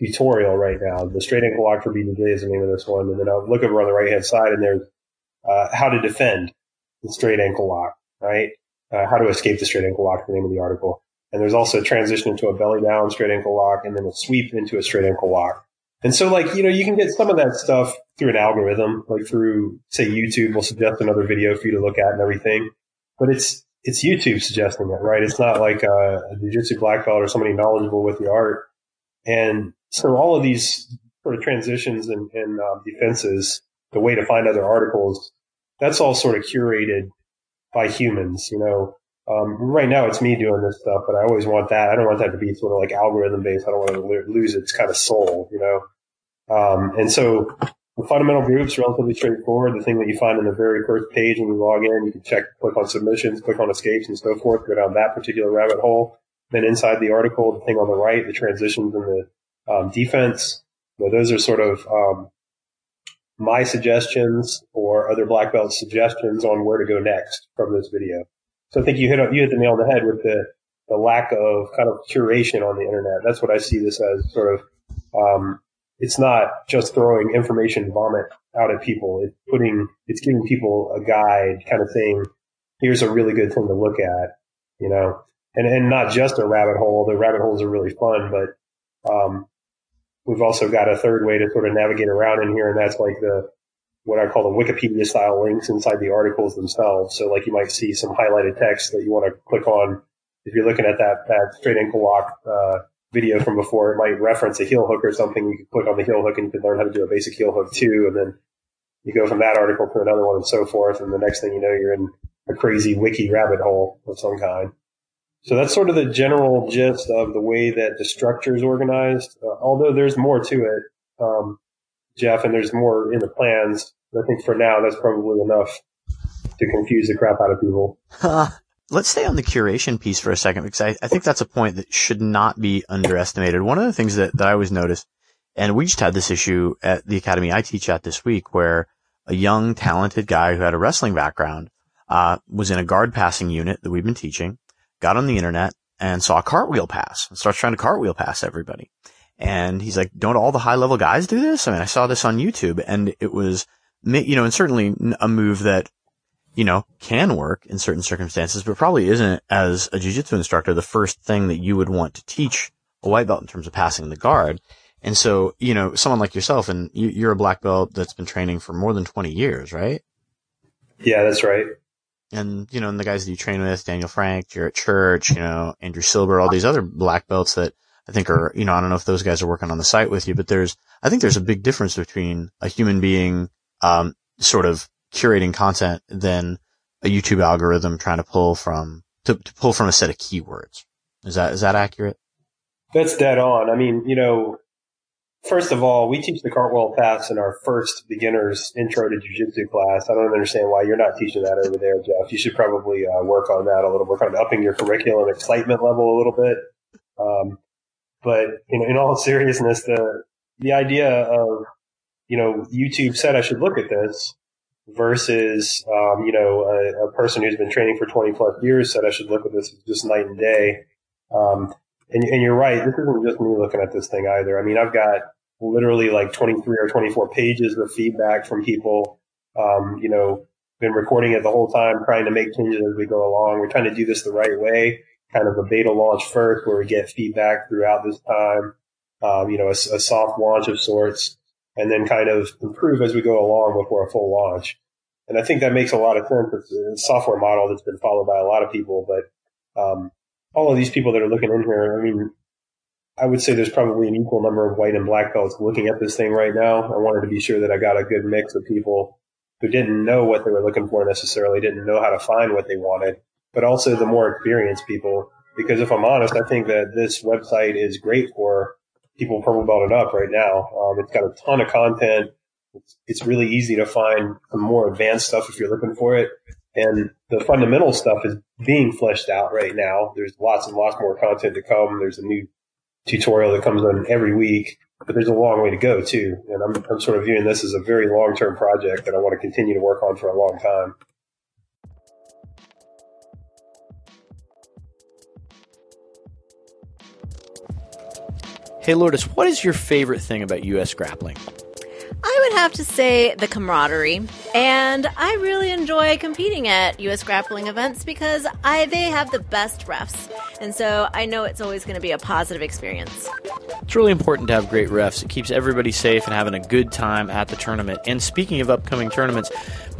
tutorial 0.00 0.56
right 0.56 0.78
now. 0.80 1.04
The 1.04 1.20
straight 1.20 1.44
ankle 1.44 1.64
lock 1.64 1.84
for 1.84 1.92
BJJ 1.92 2.34
is 2.34 2.40
the 2.40 2.48
name 2.48 2.62
of 2.62 2.70
this 2.70 2.86
one. 2.86 3.10
And 3.10 3.20
then 3.20 3.28
I'll 3.28 3.46
look 3.46 3.62
over 3.62 3.82
on 3.82 3.86
the 3.86 3.92
right 3.92 4.10
hand 4.10 4.24
side 4.24 4.52
and 4.52 4.62
there's, 4.62 4.88
uh, 5.46 5.68
how 5.76 5.90
to 5.90 6.00
defend 6.00 6.52
the 7.02 7.12
straight 7.12 7.38
ankle 7.38 7.68
lock, 7.68 7.96
right? 8.18 8.48
Uh, 8.90 9.06
how 9.06 9.18
to 9.18 9.28
escape 9.28 9.60
the 9.60 9.66
straight 9.66 9.84
ankle 9.84 10.06
lock, 10.06 10.26
the 10.26 10.32
name 10.32 10.46
of 10.46 10.50
the 10.50 10.58
article. 10.58 11.02
And 11.32 11.40
there's 11.40 11.54
also 11.54 11.80
a 11.80 11.84
transition 11.84 12.30
into 12.30 12.48
a 12.48 12.56
belly 12.56 12.80
down 12.80 13.10
straight 13.10 13.30
ankle 13.30 13.56
lock 13.56 13.84
and 13.84 13.96
then 13.96 14.04
a 14.04 14.12
sweep 14.12 14.52
into 14.52 14.78
a 14.78 14.82
straight 14.82 15.04
ankle 15.04 15.30
lock. 15.30 15.64
And 16.02 16.14
so 16.14 16.30
like, 16.30 16.54
you 16.54 16.62
know, 16.62 16.68
you 16.68 16.84
can 16.84 16.96
get 16.96 17.10
some 17.10 17.30
of 17.30 17.36
that 17.36 17.54
stuff 17.54 17.94
through 18.18 18.30
an 18.30 18.36
algorithm, 18.36 19.04
like 19.08 19.26
through, 19.26 19.78
say, 19.90 20.08
YouTube 20.08 20.54
will 20.54 20.62
suggest 20.62 21.00
another 21.00 21.26
video 21.26 21.54
for 21.56 21.66
you 21.68 21.74
to 21.74 21.84
look 21.84 21.98
at 21.98 22.12
and 22.12 22.20
everything. 22.20 22.70
But 23.18 23.28
it's, 23.28 23.64
it's 23.84 24.04
YouTube 24.04 24.42
suggesting 24.42 24.86
it, 24.86 25.02
right? 25.02 25.22
It's 25.22 25.38
not 25.38 25.60
like 25.60 25.82
a, 25.82 26.20
a 26.32 26.36
jiu-jitsu 26.40 26.78
black 26.80 27.04
belt 27.04 27.22
or 27.22 27.28
somebody 27.28 27.52
knowledgeable 27.52 28.02
with 28.02 28.18
the 28.18 28.30
art. 28.30 28.64
And 29.26 29.72
so 29.90 30.16
all 30.16 30.34
of 30.34 30.42
these 30.42 30.86
sort 31.22 31.34
of 31.34 31.42
transitions 31.42 32.08
and, 32.08 32.30
and 32.32 32.58
uh, 32.60 32.80
defenses, 32.84 33.62
the 33.92 34.00
way 34.00 34.14
to 34.14 34.24
find 34.24 34.48
other 34.48 34.64
articles, 34.64 35.32
that's 35.80 36.00
all 36.00 36.14
sort 36.14 36.36
of 36.36 36.44
curated 36.44 37.08
by 37.74 37.88
humans, 37.88 38.48
you 38.50 38.58
know. 38.58 38.96
Um, 39.30 39.54
right 39.54 39.88
now 39.88 40.06
it's 40.06 40.20
me 40.20 40.34
doing 40.34 40.60
this 40.62 40.80
stuff, 40.80 41.04
but 41.06 41.14
I 41.14 41.22
always 41.22 41.46
want 41.46 41.68
that. 41.68 41.90
I 41.90 41.94
don't 41.94 42.06
want 42.06 42.18
that 42.18 42.32
to 42.32 42.38
be 42.38 42.52
sort 42.54 42.72
of 42.72 42.78
like 42.78 42.90
algorithm 42.90 43.42
based. 43.42 43.66
I 43.66 43.70
don't 43.70 43.78
want 43.78 43.92
to 43.92 44.32
lose 44.32 44.54
its 44.54 44.72
kind 44.72 44.90
of 44.90 44.96
soul, 44.96 45.48
you 45.52 45.58
know. 45.60 45.82
Um, 46.52 46.98
and 46.98 47.12
so 47.12 47.56
the 47.96 48.06
fundamental 48.08 48.42
group's 48.42 48.76
relatively 48.76 49.14
straightforward. 49.14 49.78
The 49.78 49.84
thing 49.84 49.98
that 50.00 50.08
you 50.08 50.18
find 50.18 50.38
in 50.38 50.46
the 50.46 50.52
very 50.52 50.84
first 50.84 51.10
page 51.12 51.38
when 51.38 51.48
you 51.48 51.54
log 51.54 51.84
in, 51.84 52.06
you 52.06 52.12
can 52.12 52.22
check, 52.22 52.44
click 52.60 52.76
on 52.76 52.88
submissions, 52.88 53.40
click 53.40 53.60
on 53.60 53.70
escapes 53.70 54.08
and 54.08 54.18
so 54.18 54.34
forth, 54.36 54.66
go 54.66 54.74
down 54.74 54.94
that 54.94 55.14
particular 55.14 55.50
rabbit 55.50 55.78
hole. 55.78 56.18
Then 56.50 56.64
inside 56.64 56.98
the 56.98 57.12
article, 57.12 57.52
the 57.52 57.64
thing 57.64 57.76
on 57.76 57.86
the 57.86 57.94
right, 57.94 58.26
the 58.26 58.32
transitions 58.32 58.92
and 58.94 59.04
the 59.04 59.72
um, 59.72 59.90
defense, 59.90 60.64
those 60.98 61.30
are 61.30 61.38
sort 61.38 61.60
of 61.60 61.86
um, 61.86 62.30
my 63.38 63.62
suggestions 63.62 64.64
or 64.72 65.08
other 65.08 65.24
black 65.24 65.52
belt 65.52 65.72
suggestions 65.72 66.44
on 66.44 66.64
where 66.64 66.78
to 66.78 66.84
go 66.84 66.98
next 66.98 67.46
from 67.54 67.72
this 67.72 67.88
video. 67.92 68.24
So 68.72 68.80
I 68.80 68.84
think 68.84 68.98
you 68.98 69.08
hit 69.08 69.18
you 69.32 69.40
hit 69.42 69.50
the 69.50 69.56
nail 69.56 69.72
on 69.72 69.78
the 69.78 69.92
head 69.92 70.04
with 70.04 70.22
the 70.22 70.46
the 70.88 70.96
lack 70.96 71.32
of 71.32 71.72
kind 71.76 71.88
of 71.88 71.98
curation 72.10 72.62
on 72.62 72.76
the 72.76 72.84
internet. 72.84 73.22
That's 73.24 73.40
what 73.40 73.50
I 73.50 73.58
see 73.58 73.78
this 73.78 74.00
as 74.00 74.32
sort 74.32 74.54
of. 74.54 74.62
Um, 75.14 75.60
it's 76.00 76.18
not 76.18 76.66
just 76.66 76.94
throwing 76.94 77.34
information 77.34 77.92
vomit 77.92 78.26
out 78.58 78.74
at 78.74 78.82
people. 78.82 79.20
It's 79.22 79.36
putting, 79.50 79.86
it's 80.06 80.20
giving 80.20 80.42
people 80.44 80.92
a 80.96 81.00
guide, 81.00 81.64
kind 81.68 81.82
of 81.82 81.92
thing. 81.92 82.24
here's 82.80 83.02
a 83.02 83.10
really 83.10 83.34
good 83.34 83.52
thing 83.52 83.68
to 83.68 83.74
look 83.74 84.00
at, 84.00 84.38
you 84.78 84.88
know, 84.88 85.22
and 85.54 85.66
and 85.66 85.90
not 85.90 86.12
just 86.12 86.38
a 86.38 86.46
rabbit 86.46 86.78
hole. 86.78 87.06
The 87.06 87.16
rabbit 87.16 87.40
holes 87.40 87.62
are 87.62 87.68
really 87.68 87.90
fun, 87.90 88.30
but 88.30 89.12
um, 89.12 89.46
we've 90.24 90.42
also 90.42 90.70
got 90.70 90.90
a 90.90 90.96
third 90.96 91.26
way 91.26 91.38
to 91.38 91.50
sort 91.52 91.68
of 91.68 91.74
navigate 91.74 92.08
around 92.08 92.42
in 92.42 92.54
here, 92.54 92.70
and 92.70 92.78
that's 92.78 92.98
like 92.98 93.16
the 93.20 93.50
what 94.04 94.18
I 94.18 94.30
call 94.30 94.44
the 94.44 94.64
Wikipedia 94.64 95.04
style 95.06 95.42
links 95.42 95.68
inside 95.68 96.00
the 96.00 96.10
articles 96.10 96.56
themselves. 96.56 97.16
So 97.16 97.26
like 97.26 97.46
you 97.46 97.52
might 97.52 97.70
see 97.70 97.92
some 97.92 98.10
highlighted 98.10 98.58
text 98.58 98.92
that 98.92 99.02
you 99.04 99.10
want 99.10 99.26
to 99.26 99.40
click 99.46 99.66
on. 99.66 100.02
If 100.44 100.54
you're 100.54 100.66
looking 100.66 100.86
at 100.86 100.98
that, 100.98 101.26
that 101.28 101.54
straight 101.58 101.76
ankle 101.76 102.02
lock, 102.02 102.38
uh, 102.46 102.78
video 103.12 103.40
from 103.40 103.56
before, 103.56 103.92
it 103.92 103.98
might 103.98 104.20
reference 104.20 104.60
a 104.60 104.64
heel 104.64 104.86
hook 104.86 105.04
or 105.04 105.12
something. 105.12 105.48
You 105.48 105.56
can 105.56 105.66
click 105.72 105.86
on 105.86 105.96
the 105.96 106.04
heel 106.04 106.22
hook 106.22 106.38
and 106.38 106.46
you 106.46 106.50
can 106.52 106.62
learn 106.62 106.78
how 106.78 106.84
to 106.84 106.92
do 106.92 107.04
a 107.04 107.08
basic 107.08 107.34
heel 107.34 107.52
hook 107.52 107.72
too. 107.72 108.06
And 108.08 108.16
then 108.16 108.38
you 109.04 109.12
go 109.12 109.26
from 109.26 109.40
that 109.40 109.58
article 109.58 109.88
to 109.92 110.00
another 110.00 110.26
one 110.26 110.36
and 110.36 110.46
so 110.46 110.64
forth. 110.64 111.00
And 111.00 111.12
the 111.12 111.18
next 111.18 111.40
thing 111.40 111.52
you 111.52 111.60
know, 111.60 111.72
you're 111.72 111.94
in 111.94 112.08
a 112.48 112.54
crazy 112.54 112.96
wiki 112.96 113.30
rabbit 113.30 113.60
hole 113.60 114.00
of 114.06 114.18
some 114.18 114.38
kind. 114.38 114.72
So 115.42 115.56
that's 115.56 115.74
sort 115.74 115.88
of 115.88 115.96
the 115.96 116.06
general 116.06 116.70
gist 116.70 117.08
of 117.10 117.32
the 117.32 117.40
way 117.40 117.70
that 117.70 117.96
the 117.98 118.04
structure 118.04 118.54
is 118.54 118.62
organized. 118.62 119.38
Uh, 119.42 119.56
although 119.60 119.92
there's 119.92 120.16
more 120.16 120.42
to 120.44 120.64
it. 120.64 120.82
Um, 121.22 121.58
Jeff, 122.16 122.44
and 122.44 122.52
there's 122.52 122.72
more 122.72 123.12
in 123.12 123.20
the 123.20 123.28
plans. 123.28 123.92
I 124.14 124.26
think 124.26 124.44
for 124.44 124.54
now, 124.54 124.80
that's 124.80 125.00
probably 125.00 125.40
enough 125.40 125.70
to 126.58 126.66
confuse 126.66 127.08
the 127.08 127.16
crap 127.16 127.40
out 127.40 127.50
of 127.50 127.60
people. 127.60 127.98
Let's 128.90 129.08
stay 129.08 129.24
on 129.24 129.36
the 129.36 129.42
curation 129.42 130.00
piece 130.00 130.18
for 130.18 130.32
a 130.32 130.36
second 130.36 130.64
because 130.64 130.80
I, 130.80 130.96
I, 131.00 131.06
think 131.06 131.22
that's 131.22 131.40
a 131.40 131.46
point 131.46 131.76
that 131.76 131.94
should 131.94 132.20
not 132.20 132.60
be 132.60 132.84
underestimated. 132.88 133.62
One 133.62 133.78
of 133.78 133.84
the 133.84 133.92
things 133.92 134.16
that, 134.16 134.36
that 134.36 134.48
I 134.48 134.52
always 134.52 134.72
notice, 134.72 135.06
and 135.54 135.76
we 135.76 135.84
just 135.84 136.00
had 136.00 136.12
this 136.12 136.28
issue 136.28 136.74
at 136.82 137.06
the 137.06 137.16
academy 137.16 137.52
I 137.52 137.62
teach 137.62 137.88
at 137.88 138.02
this 138.02 138.24
week 138.24 138.52
where 138.52 138.88
a 139.26 139.34
young, 139.34 139.76
talented 139.76 140.26
guy 140.26 140.56
who 140.56 140.62
had 140.62 140.74
a 140.74 140.78
wrestling 140.78 141.14
background, 141.14 141.70
uh, 142.08 142.38
was 142.48 142.72
in 142.72 142.80
a 142.80 142.84
guard 142.84 143.14
passing 143.14 143.48
unit 143.48 143.80
that 143.82 143.90
we've 143.90 144.04
been 144.04 144.14
teaching, 144.14 144.58
got 144.98 145.16
on 145.16 145.28
the 145.28 145.36
internet 145.36 145.72
and 146.00 146.20
saw 146.20 146.38
a 146.38 146.42
cartwheel 146.42 146.88
pass 146.88 147.28
and 147.28 147.38
starts 147.38 147.58
trying 147.58 147.72
to 147.72 147.76
cartwheel 147.76 148.14
pass 148.14 148.42
everybody. 148.42 148.90
And 149.40 149.80
he's 149.80 149.96
like, 149.96 150.10
don't 150.16 150.36
all 150.36 150.52
the 150.52 150.58
high 150.58 150.74
level 150.74 150.98
guys 150.98 151.26
do 151.26 151.40
this? 151.40 151.66
I 151.66 151.72
mean, 151.72 151.80
I 151.80 151.86
saw 151.86 152.06
this 152.06 152.26
on 152.26 152.36
YouTube 152.36 152.84
and 152.86 153.14
it 153.20 153.32
was, 153.32 153.66
you 154.04 154.36
know, 154.36 154.44
and 154.44 154.52
certainly 154.52 154.94
a 155.18 155.28
move 155.28 155.60
that, 155.60 155.90
you 156.54 156.64
know, 156.64 156.84
can 156.98 157.36
work 157.36 157.64
in 157.64 157.78
certain 157.78 158.02
circumstances, 158.02 158.62
but 158.62 158.76
probably 158.76 159.08
isn't 159.08 159.42
as 159.48 159.88
a 159.94 159.98
jujitsu 159.98 160.34
instructor 160.34 160.74
the 160.74 160.82
first 160.82 161.22
thing 161.22 161.48
that 161.48 161.56
you 161.56 161.74
would 161.74 161.88
want 161.88 162.12
to 162.14 162.26
teach 162.26 162.70
a 163.02 163.08
white 163.08 163.26
belt 163.26 163.40
in 163.40 163.46
terms 163.46 163.66
of 163.66 163.72
passing 163.72 164.10
the 164.10 164.16
guard. 164.16 164.60
And 165.00 165.16
so, 165.16 165.54
you 165.58 165.72
know, 165.72 165.94
someone 165.94 166.20
like 166.20 166.34
yourself 166.34 166.68
and 166.68 166.90
you, 166.92 167.26
are 167.26 167.32
a 167.32 167.36
black 167.36 167.62
belt 167.62 167.94
that's 167.94 168.12
been 168.12 168.26
training 168.26 168.58
for 168.58 168.74
more 168.74 168.92
than 168.92 169.06
20 169.06 169.30
years, 169.30 169.72
right? 169.72 170.02
Yeah, 170.98 171.24
that's 171.24 171.42
right. 171.42 171.64
And, 172.30 172.68
you 172.70 172.80
know, 172.82 172.90
and 172.90 173.00
the 173.00 173.04
guys 173.04 173.24
that 173.24 173.30
you 173.30 173.38
train 173.38 173.62
with, 173.62 173.86
Daniel 173.86 174.06
Frank, 174.06 174.48
Jarrett 174.48 174.74
Church, 174.74 175.30
you 175.30 175.36
know, 175.36 175.74
Andrew 175.80 176.02
Silber, 176.02 176.38
all 176.38 176.50
these 176.50 176.66
other 176.66 176.82
black 176.82 177.26
belts 177.26 177.54
that 177.54 177.72
I 178.08 178.12
think 178.12 178.30
are, 178.30 178.52
you 178.54 178.64
know, 178.64 178.74
I 178.74 178.80
don't 178.80 178.90
know 178.90 178.96
if 178.96 179.04
those 179.04 179.22
guys 179.22 179.42
are 179.42 179.46
working 179.46 179.70
on 179.70 179.78
the 179.78 179.84
site 179.84 180.10
with 180.10 180.26
you, 180.26 180.34
but 180.34 180.48
there's, 180.48 180.76
I 181.02 181.08
think 181.08 181.22
there's 181.22 181.36
a 181.36 181.40
big 181.40 181.62
difference 181.62 181.96
between 181.96 182.50
a 182.60 182.68
human 182.68 183.00
being, 183.00 183.48
um, 183.82 184.14
sort 184.38 184.66
of 184.66 184.88
curating 185.12 185.54
content 185.54 186.02
than 186.08 186.58
a 187.02 187.08
YouTube 187.08 187.42
algorithm 187.42 187.98
trying 187.98 188.18
to 188.18 188.24
pull 188.24 188.54
from, 188.54 189.04
to, 189.24 189.34
to 189.34 189.54
pull 189.54 189.72
from 189.72 189.88
a 189.88 189.92
set 189.92 190.10
of 190.10 190.16
keywords. 190.16 190.84
Is 191.24 191.34
that, 191.34 191.52
is 191.52 191.60
that 191.60 191.74
accurate? 191.74 192.16
That's 192.94 193.16
dead 193.16 193.38
on. 193.38 193.70
I 193.70 193.76
mean, 193.76 194.04
you 194.06 194.16
know, 194.16 194.56
first 195.48 195.72
of 195.72 195.82
all, 195.82 196.08
we 196.08 196.20
teach 196.20 196.42
the 196.42 196.50
cartwheel 196.50 196.94
pass 196.98 197.30
in 197.30 197.38
our 197.38 197.56
first 197.64 198.08
beginner's 198.08 198.72
intro 198.76 199.08
to 199.08 199.18
jiu-jitsu 199.18 199.68
class. 199.68 200.08
I 200.10 200.14
don't 200.14 200.32
understand 200.32 200.68
why 200.68 200.82
you're 200.82 200.96
not 200.96 201.16
teaching 201.18 201.42
that 201.42 201.62
over 201.64 201.78
there, 201.78 201.96
Jeff. 201.98 202.32
You 202.32 202.38
should 202.38 202.54
probably 202.54 203.04
uh, 203.06 203.22
work 203.22 203.48
on 203.50 203.66
that 203.66 203.84
a 203.84 203.90
little, 203.90 204.06
bit, 204.06 204.18
kind 204.18 204.34
of 204.34 204.40
upping 204.40 204.62
your 204.62 204.74
curriculum 204.74 205.28
excitement 205.28 205.82
level 205.82 206.16
a 206.16 206.16
little 206.18 206.32
bit. 206.32 206.58
Um, 207.18 207.58
but 208.22 208.46
you 208.68 208.78
know, 208.78 208.86
in 208.86 208.96
all 208.96 209.16
seriousness, 209.30 209.84
the 209.84 210.22
the 210.58 210.72
idea 210.72 211.10
of 211.10 211.64
you 212.28 212.36
know 212.36 212.66
YouTube 212.72 213.16
said 213.16 213.36
I 213.36 213.40
should 213.40 213.60
look 213.60 213.78
at 213.78 213.88
this 213.88 214.34
versus 214.88 215.84
um, 215.88 216.24
you 216.24 216.32
know 216.32 216.64
a, 216.64 217.06
a, 217.06 217.12
person 217.12 217.42
who's 217.42 217.56
been 217.56 217.70
training 217.70 217.96
for 217.96 218.06
20 218.06 218.32
plus 218.32 218.54
years 218.62 218.92
said 218.92 219.04
I 219.04 219.10
should 219.10 219.30
look 219.30 219.46
at 219.46 219.52
this 219.52 219.70
just 219.86 220.04
night 220.04 220.26
and 220.26 220.38
day. 220.38 220.84
Um, 221.32 221.72
and, 222.12 222.24
and 222.24 222.42
you're 222.42 222.56
right. 222.56 222.84
This 222.84 222.94
isn't 222.98 223.24
just 223.24 223.40
me 223.40 223.54
looking 223.56 223.80
at 223.80 223.92
this 223.92 224.08
thing 224.08 224.26
either. 224.26 224.58
I 224.58 224.62
mean, 224.62 224.76
I've 224.76 224.92
got 224.92 225.20
literally 225.60 226.10
like 226.10 226.32
23 226.32 226.76
or 226.76 226.88
24 226.88 227.28
pages 227.30 227.76
of 227.76 227.92
feedback 227.92 228.46
from 228.46 228.64
people. 228.64 229.20
Um, 229.58 229.98
you 230.00 230.08
know, 230.08 230.46
been 230.80 230.92
recording 230.92 231.32
it 231.32 231.42
the 231.42 231.50
whole 231.50 231.68
time, 231.68 232.04
trying 232.04 232.24
to 232.24 232.30
make 232.30 232.56
changes 232.56 232.80
as 232.80 232.96
we 232.96 233.06
go 233.06 233.28
along. 233.28 233.60
We're 233.60 233.68
trying 233.68 233.84
to 233.84 233.94
do 233.94 234.06
this 234.06 234.22
the 234.22 234.32
right 234.32 234.58
way, 234.58 235.02
kind 235.32 235.48
of 235.48 235.58
a 235.58 235.62
beta 235.68 235.92
launch 235.92 236.24
first, 236.26 236.66
where 236.66 236.78
we 236.78 236.86
get 236.86 237.10
feedback 237.10 237.68
throughout 237.68 238.04
this 238.04 238.20
time. 238.20 238.74
Um, 239.22 239.50
you 239.50 239.58
know, 239.58 239.66
a, 239.66 239.72
a, 239.72 240.00
soft 240.00 240.38
launch 240.38 240.68
of 240.68 240.80
sorts, 240.80 241.36
and 241.76 241.90
then 241.90 242.06
kind 242.06 242.30
of 242.30 242.48
improve 242.62 243.02
as 243.02 243.14
we 243.14 243.20
go 243.20 243.38
along 243.38 243.82
before 243.82 244.06
a 244.06 244.10
full 244.10 244.32
launch. 244.32 244.78
And 245.28 245.38
I 245.38 245.42
think 245.42 245.60
that 245.60 245.74
makes 245.74 245.92
a 245.92 245.98
lot 245.98 246.16
of 246.16 246.26
sense. 246.26 246.48
It's 246.52 246.72
a 246.72 247.06
software 247.06 247.38
model 247.38 247.68
that's 247.68 247.82
been 247.82 247.98
followed 247.98 248.24
by 248.24 248.38
a 248.38 248.44
lot 248.44 248.62
of 248.62 248.72
people, 248.72 249.06
but 249.06 249.80
um, 249.80 250.10
all 250.54 250.70
of 250.70 250.76
these 250.76 250.90
people 250.90 251.12
that 251.12 251.22
are 251.22 251.28
looking 251.28 251.52
in 251.52 251.62
here, 251.62 252.00
I 252.00 252.02
mean, 252.02 252.30
I 253.18 253.26
would 253.26 253.42
say 253.42 253.54
there's 253.54 253.70
probably 253.70 254.08
an 254.08 254.16
equal 254.16 254.42
number 254.42 254.70
of 254.70 254.78
white 254.78 254.94
and 254.94 255.06
black 255.06 255.34
belts 255.34 255.56
looking 255.60 255.88
at 255.88 256.00
this 256.00 256.16
thing 256.16 256.32
right 256.32 256.54
now. 256.54 256.82
I 256.82 256.96
wanted 256.96 257.20
to 257.20 257.28
be 257.28 257.40
sure 257.40 257.60
that 257.60 257.70
I 257.70 257.76
got 257.76 258.00
a 258.00 258.04
good 258.04 258.24
mix 258.24 258.54
of 258.54 258.64
people 258.64 259.18
who 259.60 259.68
didn't 259.68 260.04
know 260.04 260.24
what 260.24 260.44
they 260.44 260.50
were 260.50 260.64
looking 260.64 260.88
for 260.88 261.04
necessarily, 261.04 261.60
didn't 261.60 261.86
know 261.86 262.00
how 262.00 262.10
to 262.10 262.18
find 262.18 262.54
what 262.54 262.66
they 262.66 262.76
wanted, 262.76 263.16
but 263.52 263.64
also 263.64 263.96
the 263.96 264.06
more 264.06 264.28
experienced 264.28 264.86
people. 264.86 265.30
Because 265.56 265.80
if 265.80 265.90
I'm 265.90 266.04
honest, 266.04 266.34
I 266.36 266.46
think 266.48 266.68
that 266.68 266.92
this 266.94 267.22
website 267.22 267.76
is 267.76 267.98
great 267.98 268.30
for 268.34 268.76
people 269.18 269.42
purple 269.42 269.64
belted 269.66 269.92
up 269.92 270.12
right 270.12 270.30
now. 270.30 270.68
Um, 270.78 270.98
it's 270.98 271.12
got 271.12 271.24
a 271.24 271.34
ton 271.44 271.60
of 271.60 271.68
content. 271.68 272.30
It's, 272.74 272.96
it's 273.06 273.26
really 273.26 273.48
easy 273.48 273.76
to 273.76 273.86
find 273.86 274.36
some 274.50 274.60
more 274.60 274.90
advanced 274.90 275.26
stuff 275.28 275.48
if 275.48 275.58
you're 275.58 275.70
looking 275.70 275.94
for 275.94 276.16
it. 276.16 276.30
And 276.74 277.10
the 277.30 277.40
fundamental 277.40 277.92
stuff 277.92 278.24
is 278.24 278.36
being 278.64 278.92
fleshed 278.92 279.28
out 279.28 279.52
right 279.52 279.74
now. 279.74 280.12
There's 280.14 280.34
lots 280.38 280.66
and 280.66 280.76
lots 280.76 280.96
more 281.00 281.18
content 281.18 281.54
to 281.56 281.62
come. 281.62 281.98
There's 281.98 282.18
a 282.18 282.24
new 282.24 282.46
tutorial 283.06 283.52
that 283.52 283.62
comes 283.62 283.82
in 283.82 284.06
every 284.08 284.34
week, 284.34 284.78
but 285.04 285.14
there's 285.14 285.28
a 285.28 285.34
long 285.34 285.62
way 285.62 285.70
to 285.70 285.76
go 285.76 286.00
too. 286.00 286.36
And 286.48 286.62
I'm, 286.62 286.84
I'm 286.90 287.00
sort 287.00 287.18
of 287.18 287.24
viewing 287.24 287.44
this 287.44 287.64
as 287.64 287.74
a 287.74 287.80
very 287.80 288.08
long 288.08 288.36
term 288.36 288.56
project 288.56 289.04
that 289.06 289.14
I 289.14 289.18
want 289.18 289.32
to 289.32 289.38
continue 289.38 289.74
to 289.74 289.80
work 289.80 290.02
on 290.02 290.16
for 290.16 290.28
a 290.28 290.38
long 290.38 290.58
time. 290.62 290.94
Hey 298.82 298.94
Lourdes, 298.94 299.24
what 299.36 299.46
is 299.46 299.62
your 299.62 299.74
favorite 299.74 300.22
thing 300.22 300.42
about 300.42 300.64
U.S. 300.64 300.94
grappling? 300.94 301.36
I 302.24 302.38
would 302.42 302.58
have 302.58 302.72
to 302.72 302.84
say 302.84 303.34
the 303.34 303.46
camaraderie. 303.46 304.22
And 304.54 305.06
I 305.18 305.34
really 305.34 305.70
enjoy 305.70 306.16
competing 306.16 306.66
at 306.66 306.98
US 306.98 307.22
grappling 307.22 307.66
events 307.66 308.04
because 308.04 308.46
I 308.64 308.86
they 308.86 309.04
have 309.04 309.30
the 309.30 309.38
best 309.38 309.86
refs. 309.86 310.30
And 310.62 310.74
so 310.74 311.08
I 311.12 311.26
know 311.26 311.44
it's 311.44 311.60
always 311.60 311.84
going 311.84 311.94
to 311.94 312.00
be 312.00 312.10
a 312.10 312.18
positive 312.18 312.62
experience. 312.62 313.28
It's 313.82 313.94
really 313.94 314.12
important 314.12 314.48
to 314.48 314.54
have 314.54 314.70
great 314.70 314.88
refs. 314.88 315.22
It 315.22 315.28
keeps 315.28 315.50
everybody 315.50 315.92
safe 315.92 316.24
and 316.24 316.32
having 316.32 316.54
a 316.54 316.60
good 316.60 316.90
time 316.90 317.28
at 317.28 317.48
the 317.48 317.56
tournament. 317.56 318.00
And 318.06 318.22
speaking 318.22 318.60
of 318.62 318.70
upcoming 318.70 319.10
tournaments, 319.10 319.50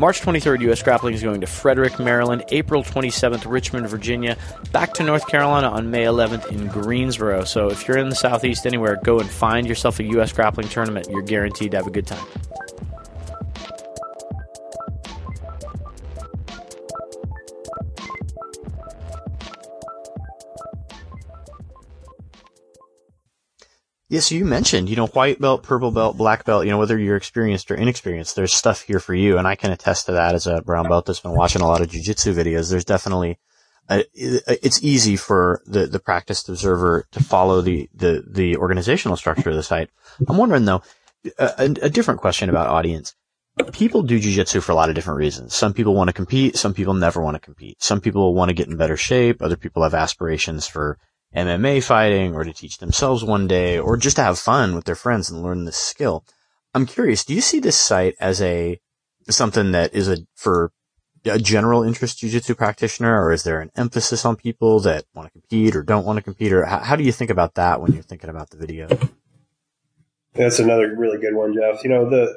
March 0.00 0.22
23rd, 0.22 0.62
US 0.70 0.82
Grappling 0.82 1.12
is 1.12 1.22
going 1.22 1.42
to 1.42 1.46
Frederick, 1.46 1.98
Maryland. 1.98 2.42
April 2.48 2.82
27th, 2.82 3.44
Richmond, 3.44 3.86
Virginia. 3.86 4.34
Back 4.72 4.94
to 4.94 5.02
North 5.02 5.26
Carolina 5.26 5.68
on 5.68 5.90
May 5.90 6.04
11th 6.04 6.46
in 6.46 6.68
Greensboro. 6.68 7.44
So 7.44 7.68
if 7.68 7.86
you're 7.86 7.98
in 7.98 8.08
the 8.08 8.16
Southeast 8.16 8.64
anywhere, 8.64 8.98
go 9.04 9.20
and 9.20 9.28
find 9.28 9.66
yourself 9.66 10.00
a 10.00 10.04
US 10.04 10.32
Grappling 10.32 10.68
tournament. 10.68 11.08
You're 11.10 11.20
guaranteed 11.20 11.72
to 11.72 11.76
have 11.76 11.86
a 11.86 11.90
good 11.90 12.06
time. 12.06 12.26
Yes, 24.10 24.26
so 24.26 24.34
you 24.34 24.44
mentioned, 24.44 24.88
you 24.88 24.96
know, 24.96 25.06
white 25.06 25.40
belt, 25.40 25.62
purple 25.62 25.92
belt, 25.92 26.16
black 26.16 26.44
belt, 26.44 26.64
you 26.64 26.72
know, 26.72 26.78
whether 26.78 26.98
you're 26.98 27.16
experienced 27.16 27.70
or 27.70 27.76
inexperienced, 27.76 28.34
there's 28.34 28.52
stuff 28.52 28.82
here 28.82 28.98
for 28.98 29.14
you. 29.14 29.38
And 29.38 29.46
I 29.46 29.54
can 29.54 29.70
attest 29.70 30.06
to 30.06 30.12
that 30.12 30.34
as 30.34 30.48
a 30.48 30.62
brown 30.62 30.88
belt 30.88 31.06
that's 31.06 31.20
been 31.20 31.36
watching 31.36 31.62
a 31.62 31.68
lot 31.68 31.80
of 31.80 31.86
jujitsu 31.86 32.34
videos. 32.34 32.70
There's 32.70 32.84
definitely, 32.84 33.38
a, 33.88 34.04
it's 34.16 34.82
easy 34.82 35.14
for 35.14 35.62
the, 35.64 35.86
the 35.86 36.00
practiced 36.00 36.48
observer 36.48 37.06
to 37.12 37.22
follow 37.22 37.60
the, 37.60 37.88
the, 37.94 38.24
the 38.26 38.56
organizational 38.56 39.16
structure 39.16 39.50
of 39.50 39.54
the 39.54 39.62
site. 39.62 39.90
I'm 40.28 40.38
wondering 40.38 40.64
though, 40.64 40.82
a, 41.38 41.76
a 41.80 41.88
different 41.88 42.20
question 42.20 42.50
about 42.50 42.66
audience. 42.66 43.14
People 43.70 44.02
do 44.02 44.18
jujitsu 44.18 44.60
for 44.60 44.72
a 44.72 44.74
lot 44.74 44.88
of 44.88 44.96
different 44.96 45.18
reasons. 45.18 45.54
Some 45.54 45.72
people 45.72 45.94
want 45.94 46.08
to 46.08 46.14
compete. 46.14 46.56
Some 46.56 46.74
people 46.74 46.94
never 46.94 47.20
want 47.20 47.36
to 47.36 47.40
compete. 47.40 47.80
Some 47.80 48.00
people 48.00 48.34
want 48.34 48.48
to 48.48 48.54
get 48.54 48.66
in 48.66 48.76
better 48.76 48.96
shape. 48.96 49.40
Other 49.40 49.56
people 49.56 49.84
have 49.84 49.94
aspirations 49.94 50.66
for 50.66 50.98
MMA 51.34 51.82
fighting 51.82 52.34
or 52.34 52.44
to 52.44 52.52
teach 52.52 52.78
themselves 52.78 53.22
one 53.22 53.46
day 53.46 53.78
or 53.78 53.96
just 53.96 54.16
to 54.16 54.22
have 54.22 54.38
fun 54.38 54.74
with 54.74 54.84
their 54.84 54.96
friends 54.96 55.30
and 55.30 55.42
learn 55.42 55.64
this 55.64 55.76
skill. 55.76 56.24
I'm 56.74 56.86
curious, 56.86 57.24
do 57.24 57.34
you 57.34 57.40
see 57.40 57.60
this 57.60 57.76
site 57.76 58.14
as 58.20 58.40
a 58.42 58.80
something 59.28 59.72
that 59.72 59.94
is 59.94 60.08
a 60.08 60.18
for 60.34 60.72
a 61.24 61.38
general 61.38 61.82
interest 61.82 62.18
jiu-jitsu 62.18 62.54
practitioner 62.54 63.22
or 63.22 63.32
is 63.32 63.42
there 63.42 63.60
an 63.60 63.70
emphasis 63.76 64.24
on 64.24 64.36
people 64.36 64.80
that 64.80 65.04
want 65.14 65.28
to 65.28 65.32
compete 65.32 65.76
or 65.76 65.82
don't 65.82 66.06
want 66.06 66.16
to 66.16 66.22
compete 66.22 66.52
or 66.52 66.64
how, 66.64 66.78
how 66.78 66.96
do 66.96 67.04
you 67.04 67.12
think 67.12 67.30
about 67.30 67.54
that 67.54 67.80
when 67.80 67.92
you're 67.92 68.02
thinking 68.02 68.30
about 68.30 68.50
the 68.50 68.56
video? 68.56 68.88
That's 70.34 70.58
another 70.58 70.94
really 70.96 71.18
good 71.18 71.34
one, 71.34 71.54
Jeff. 71.54 71.84
You 71.84 71.90
know, 71.90 72.08
the 72.08 72.32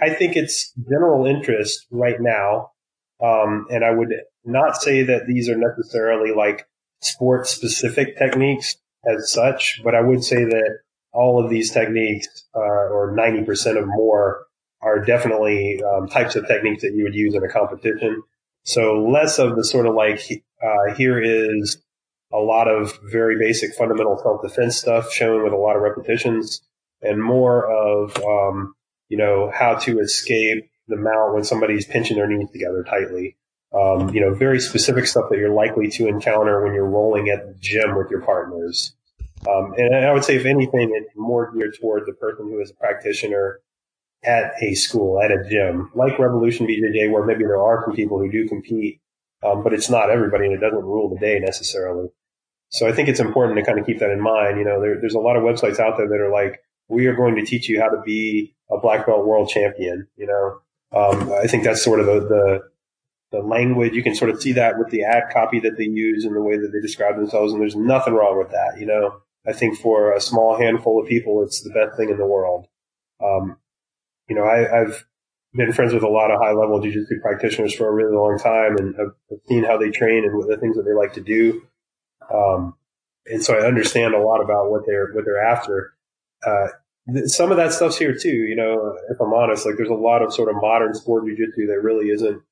I 0.00 0.10
think 0.10 0.36
it's 0.36 0.72
general 0.88 1.26
interest 1.26 1.86
right 1.90 2.20
now. 2.20 2.72
Um, 3.20 3.66
and 3.70 3.84
I 3.84 3.90
would 3.90 4.14
not 4.44 4.76
say 4.76 5.02
that 5.04 5.26
these 5.26 5.48
are 5.48 5.56
necessarily 5.56 6.32
like 6.32 6.68
sport 7.00 7.46
specific 7.46 8.18
techniques 8.18 8.76
as 9.06 9.30
such, 9.30 9.80
but 9.84 9.94
I 9.94 10.00
would 10.00 10.24
say 10.24 10.44
that 10.44 10.78
all 11.12 11.42
of 11.42 11.50
these 11.50 11.70
techniques, 11.70 12.28
uh, 12.54 12.58
or 12.58 13.14
90% 13.16 13.76
or 13.76 13.86
more, 13.86 14.46
are 14.80 15.04
definitely 15.04 15.82
um, 15.82 16.08
types 16.08 16.36
of 16.36 16.46
techniques 16.46 16.82
that 16.82 16.92
you 16.94 17.02
would 17.04 17.14
use 17.14 17.34
in 17.34 17.42
a 17.42 17.48
competition. 17.48 18.22
So 18.64 19.04
less 19.04 19.38
of 19.38 19.56
the 19.56 19.64
sort 19.64 19.86
of 19.86 19.94
like, 19.94 20.20
uh, 20.62 20.94
here 20.94 21.20
is 21.20 21.78
a 22.32 22.38
lot 22.38 22.68
of 22.68 22.98
very 23.10 23.38
basic 23.38 23.74
fundamental 23.74 24.18
self 24.22 24.42
defense 24.42 24.76
stuff 24.76 25.12
shown 25.12 25.42
with 25.42 25.52
a 25.52 25.56
lot 25.56 25.76
of 25.76 25.82
repetitions 25.82 26.60
and 27.00 27.22
more 27.22 27.66
of, 27.66 28.16
um, 28.18 28.74
you 29.08 29.16
know, 29.16 29.50
how 29.52 29.74
to 29.74 29.98
escape 30.00 30.70
the 30.88 30.96
mount 30.96 31.34
when 31.34 31.44
somebody's 31.44 31.86
pinching 31.86 32.16
their 32.16 32.28
knees 32.28 32.50
together 32.50 32.84
tightly 32.84 33.36
um, 33.72 34.08
you 34.14 34.20
know, 34.20 34.34
very 34.34 34.60
specific 34.60 35.06
stuff 35.06 35.26
that 35.30 35.38
you're 35.38 35.52
likely 35.52 35.88
to 35.88 36.06
encounter 36.06 36.62
when 36.64 36.74
you're 36.74 36.88
rolling 36.88 37.28
at 37.28 37.46
the 37.46 37.54
gym 37.60 37.96
with 37.96 38.10
your 38.10 38.22
partners. 38.22 38.94
Um, 39.48 39.74
and 39.76 39.94
I 39.94 40.12
would 40.12 40.24
say, 40.24 40.36
if 40.36 40.46
anything, 40.46 40.90
it's 40.94 41.14
more 41.16 41.52
geared 41.52 41.76
toward 41.80 42.04
the 42.06 42.14
person 42.14 42.48
who 42.48 42.60
is 42.60 42.70
a 42.70 42.74
practitioner 42.74 43.60
at 44.24 44.52
a 44.60 44.74
school, 44.74 45.20
at 45.22 45.30
a 45.30 45.48
gym, 45.48 45.90
like 45.94 46.18
Revolution 46.18 46.66
BJJ, 46.66 47.12
where 47.12 47.24
maybe 47.24 47.44
there 47.44 47.62
are 47.62 47.84
some 47.86 47.94
people 47.94 48.18
who 48.18 48.30
do 48.30 48.48
compete, 48.48 49.00
um, 49.44 49.62
but 49.62 49.72
it's 49.72 49.88
not 49.88 50.10
everybody 50.10 50.46
and 50.46 50.54
it 50.54 50.60
doesn't 50.60 50.84
rule 50.84 51.08
the 51.08 51.20
day 51.20 51.38
necessarily. 51.38 52.08
So 52.70 52.88
I 52.88 52.92
think 52.92 53.08
it's 53.08 53.20
important 53.20 53.58
to 53.58 53.64
kind 53.64 53.78
of 53.78 53.86
keep 53.86 54.00
that 54.00 54.10
in 54.10 54.20
mind. 54.20 54.58
You 54.58 54.64
know, 54.64 54.80
there, 54.80 55.00
there's 55.00 55.14
a 55.14 55.20
lot 55.20 55.36
of 55.36 55.42
websites 55.42 55.78
out 55.78 55.96
there 55.96 56.08
that 56.08 56.20
are 56.20 56.32
like, 56.32 56.60
we 56.88 57.06
are 57.06 57.14
going 57.14 57.36
to 57.36 57.44
teach 57.44 57.68
you 57.68 57.80
how 57.80 57.88
to 57.88 58.00
be 58.04 58.54
a 58.70 58.78
black 58.78 59.06
belt 59.06 59.26
world 59.26 59.48
champion. 59.48 60.08
You 60.16 60.26
know, 60.26 60.98
um, 60.98 61.32
I 61.32 61.46
think 61.46 61.64
that's 61.64 61.82
sort 61.82 62.00
of 62.00 62.06
the, 62.06 62.20
the, 62.20 62.60
the 63.30 63.40
language. 63.40 63.94
You 63.94 64.02
can 64.02 64.14
sort 64.14 64.30
of 64.30 64.40
see 64.40 64.52
that 64.52 64.78
with 64.78 64.90
the 64.90 65.04
ad 65.04 65.24
copy 65.32 65.60
that 65.60 65.76
they 65.76 65.84
use 65.84 66.24
and 66.24 66.34
the 66.34 66.42
way 66.42 66.56
that 66.56 66.70
they 66.72 66.80
describe 66.80 67.16
themselves. 67.16 67.52
And 67.52 67.60
there's 67.60 67.76
nothing 67.76 68.14
wrong 68.14 68.38
with 68.38 68.50
that. 68.50 68.80
You 68.80 68.86
know, 68.86 69.20
I 69.46 69.52
think 69.52 69.78
for 69.78 70.12
a 70.12 70.20
small 70.20 70.58
handful 70.58 71.00
of 71.00 71.08
people, 71.08 71.42
it's 71.42 71.62
the 71.62 71.70
best 71.70 71.96
thing 71.96 72.10
in 72.10 72.18
the 72.18 72.26
world. 72.26 72.66
Um, 73.22 73.58
you 74.28 74.36
know, 74.36 74.44
I, 74.44 74.58
have 74.78 75.04
been 75.54 75.72
friends 75.72 75.94
with 75.94 76.02
a 76.02 76.08
lot 76.08 76.30
of 76.30 76.40
high 76.40 76.52
level 76.52 76.80
jujitsu 76.80 77.20
practitioners 77.22 77.74
for 77.74 77.88
a 77.88 77.92
really 77.92 78.14
long 78.14 78.38
time 78.38 78.76
and 78.76 78.94
have 78.96 79.12
seen 79.48 79.64
how 79.64 79.78
they 79.78 79.90
train 79.90 80.24
and 80.24 80.36
what 80.36 80.48
the 80.48 80.56
things 80.56 80.76
that 80.76 80.82
they 80.82 80.92
like 80.92 81.14
to 81.14 81.22
do. 81.22 81.62
Um, 82.32 82.74
and 83.26 83.42
so 83.42 83.54
I 83.54 83.66
understand 83.66 84.14
a 84.14 84.22
lot 84.22 84.42
about 84.42 84.70
what 84.70 84.82
they're, 84.86 85.12
what 85.12 85.24
they're 85.24 85.42
after. 85.42 85.94
Uh, 86.46 86.68
some 87.24 87.50
of 87.50 87.56
that 87.56 87.72
stuff's 87.72 87.98
here 87.98 88.14
too, 88.14 88.28
you 88.28 88.54
know, 88.54 88.96
if 89.10 89.18
I'm 89.20 89.32
honest, 89.32 89.64
like 89.64 89.76
there's 89.76 89.88
a 89.88 89.94
lot 89.94 90.22
of 90.22 90.32
sort 90.32 90.50
of 90.50 90.60
modern 90.60 90.94
sport 90.94 91.24
jujitsu 91.24 91.66
that 91.68 91.80
really 91.82 92.10
isn't, 92.10 92.42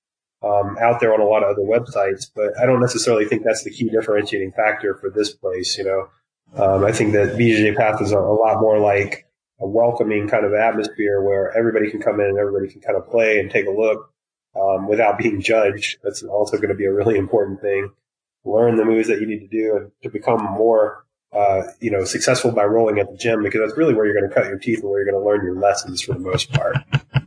um, 0.47 0.77
out 0.79 1.01
there 1.01 1.13
on 1.13 1.21
a 1.21 1.25
lot 1.25 1.43
of 1.43 1.51
other 1.51 1.63
websites, 1.63 2.31
but 2.35 2.59
I 2.61 2.67
don't 2.67 2.81
necessarily 2.81 3.25
think 3.25 3.43
that's 3.45 3.65
the 3.65 3.71
key 3.71 3.89
differentiating 3.89 4.53
factor 4.53 4.95
for 4.95 5.11
this 5.11 5.33
place, 5.33 5.77
you 5.77 5.85
know. 5.85 6.09
Um, 6.55 6.85
I 6.85 6.93
think 6.93 7.13
that 7.13 7.37
BJJ 7.37 7.77
Path 7.77 8.01
is 8.01 8.13
a, 8.13 8.19
a 8.19 8.37
lot 8.37 8.61
more 8.61 8.79
like 8.79 9.27
a 9.61 9.67
welcoming 9.67 10.29
kind 10.29 10.45
of 10.45 10.53
atmosphere 10.53 11.21
where 11.23 11.57
everybody 11.57 11.91
can 11.91 12.01
come 12.01 12.21
in 12.21 12.27
and 12.27 12.39
everybody 12.39 12.71
can 12.71 12.81
kind 12.81 12.97
of 12.97 13.09
play 13.09 13.41
and 13.41 13.51
take 13.51 13.67
a 13.67 13.71
look 13.71 14.13
um, 14.55 14.87
without 14.87 15.19
being 15.19 15.41
judged. 15.41 15.99
That's 16.03 16.23
also 16.23 16.57
going 16.57 16.69
to 16.69 16.75
be 16.75 16.85
a 16.85 16.93
really 16.93 17.19
important 17.19 17.61
thing. 17.61 17.91
Learn 18.45 18.77
the 18.77 18.85
moves 18.85 19.09
that 19.09 19.21
you 19.21 19.27
need 19.27 19.41
to 19.41 19.49
do 19.49 19.91
to 20.03 20.09
become 20.09 20.43
more, 20.43 21.05
uh, 21.33 21.63
you 21.81 21.91
know, 21.91 22.05
successful 22.05 22.53
by 22.53 22.65
rolling 22.65 22.99
at 22.99 23.11
the 23.11 23.17
gym 23.17 23.43
because 23.43 23.61
that's 23.61 23.77
really 23.77 23.95
where 23.95 24.07
you're 24.07 24.15
going 24.15 24.29
to 24.29 24.35
cut 24.35 24.47
your 24.47 24.59
teeth 24.59 24.81
and 24.81 24.91
where 24.91 25.03
you're 25.03 25.11
going 25.11 25.21
to 25.21 25.29
learn 25.29 25.45
your 25.45 25.61
lessons 25.61 26.01
for 26.01 26.13
the 26.13 26.21
most 26.21 26.53
part. 26.53 26.77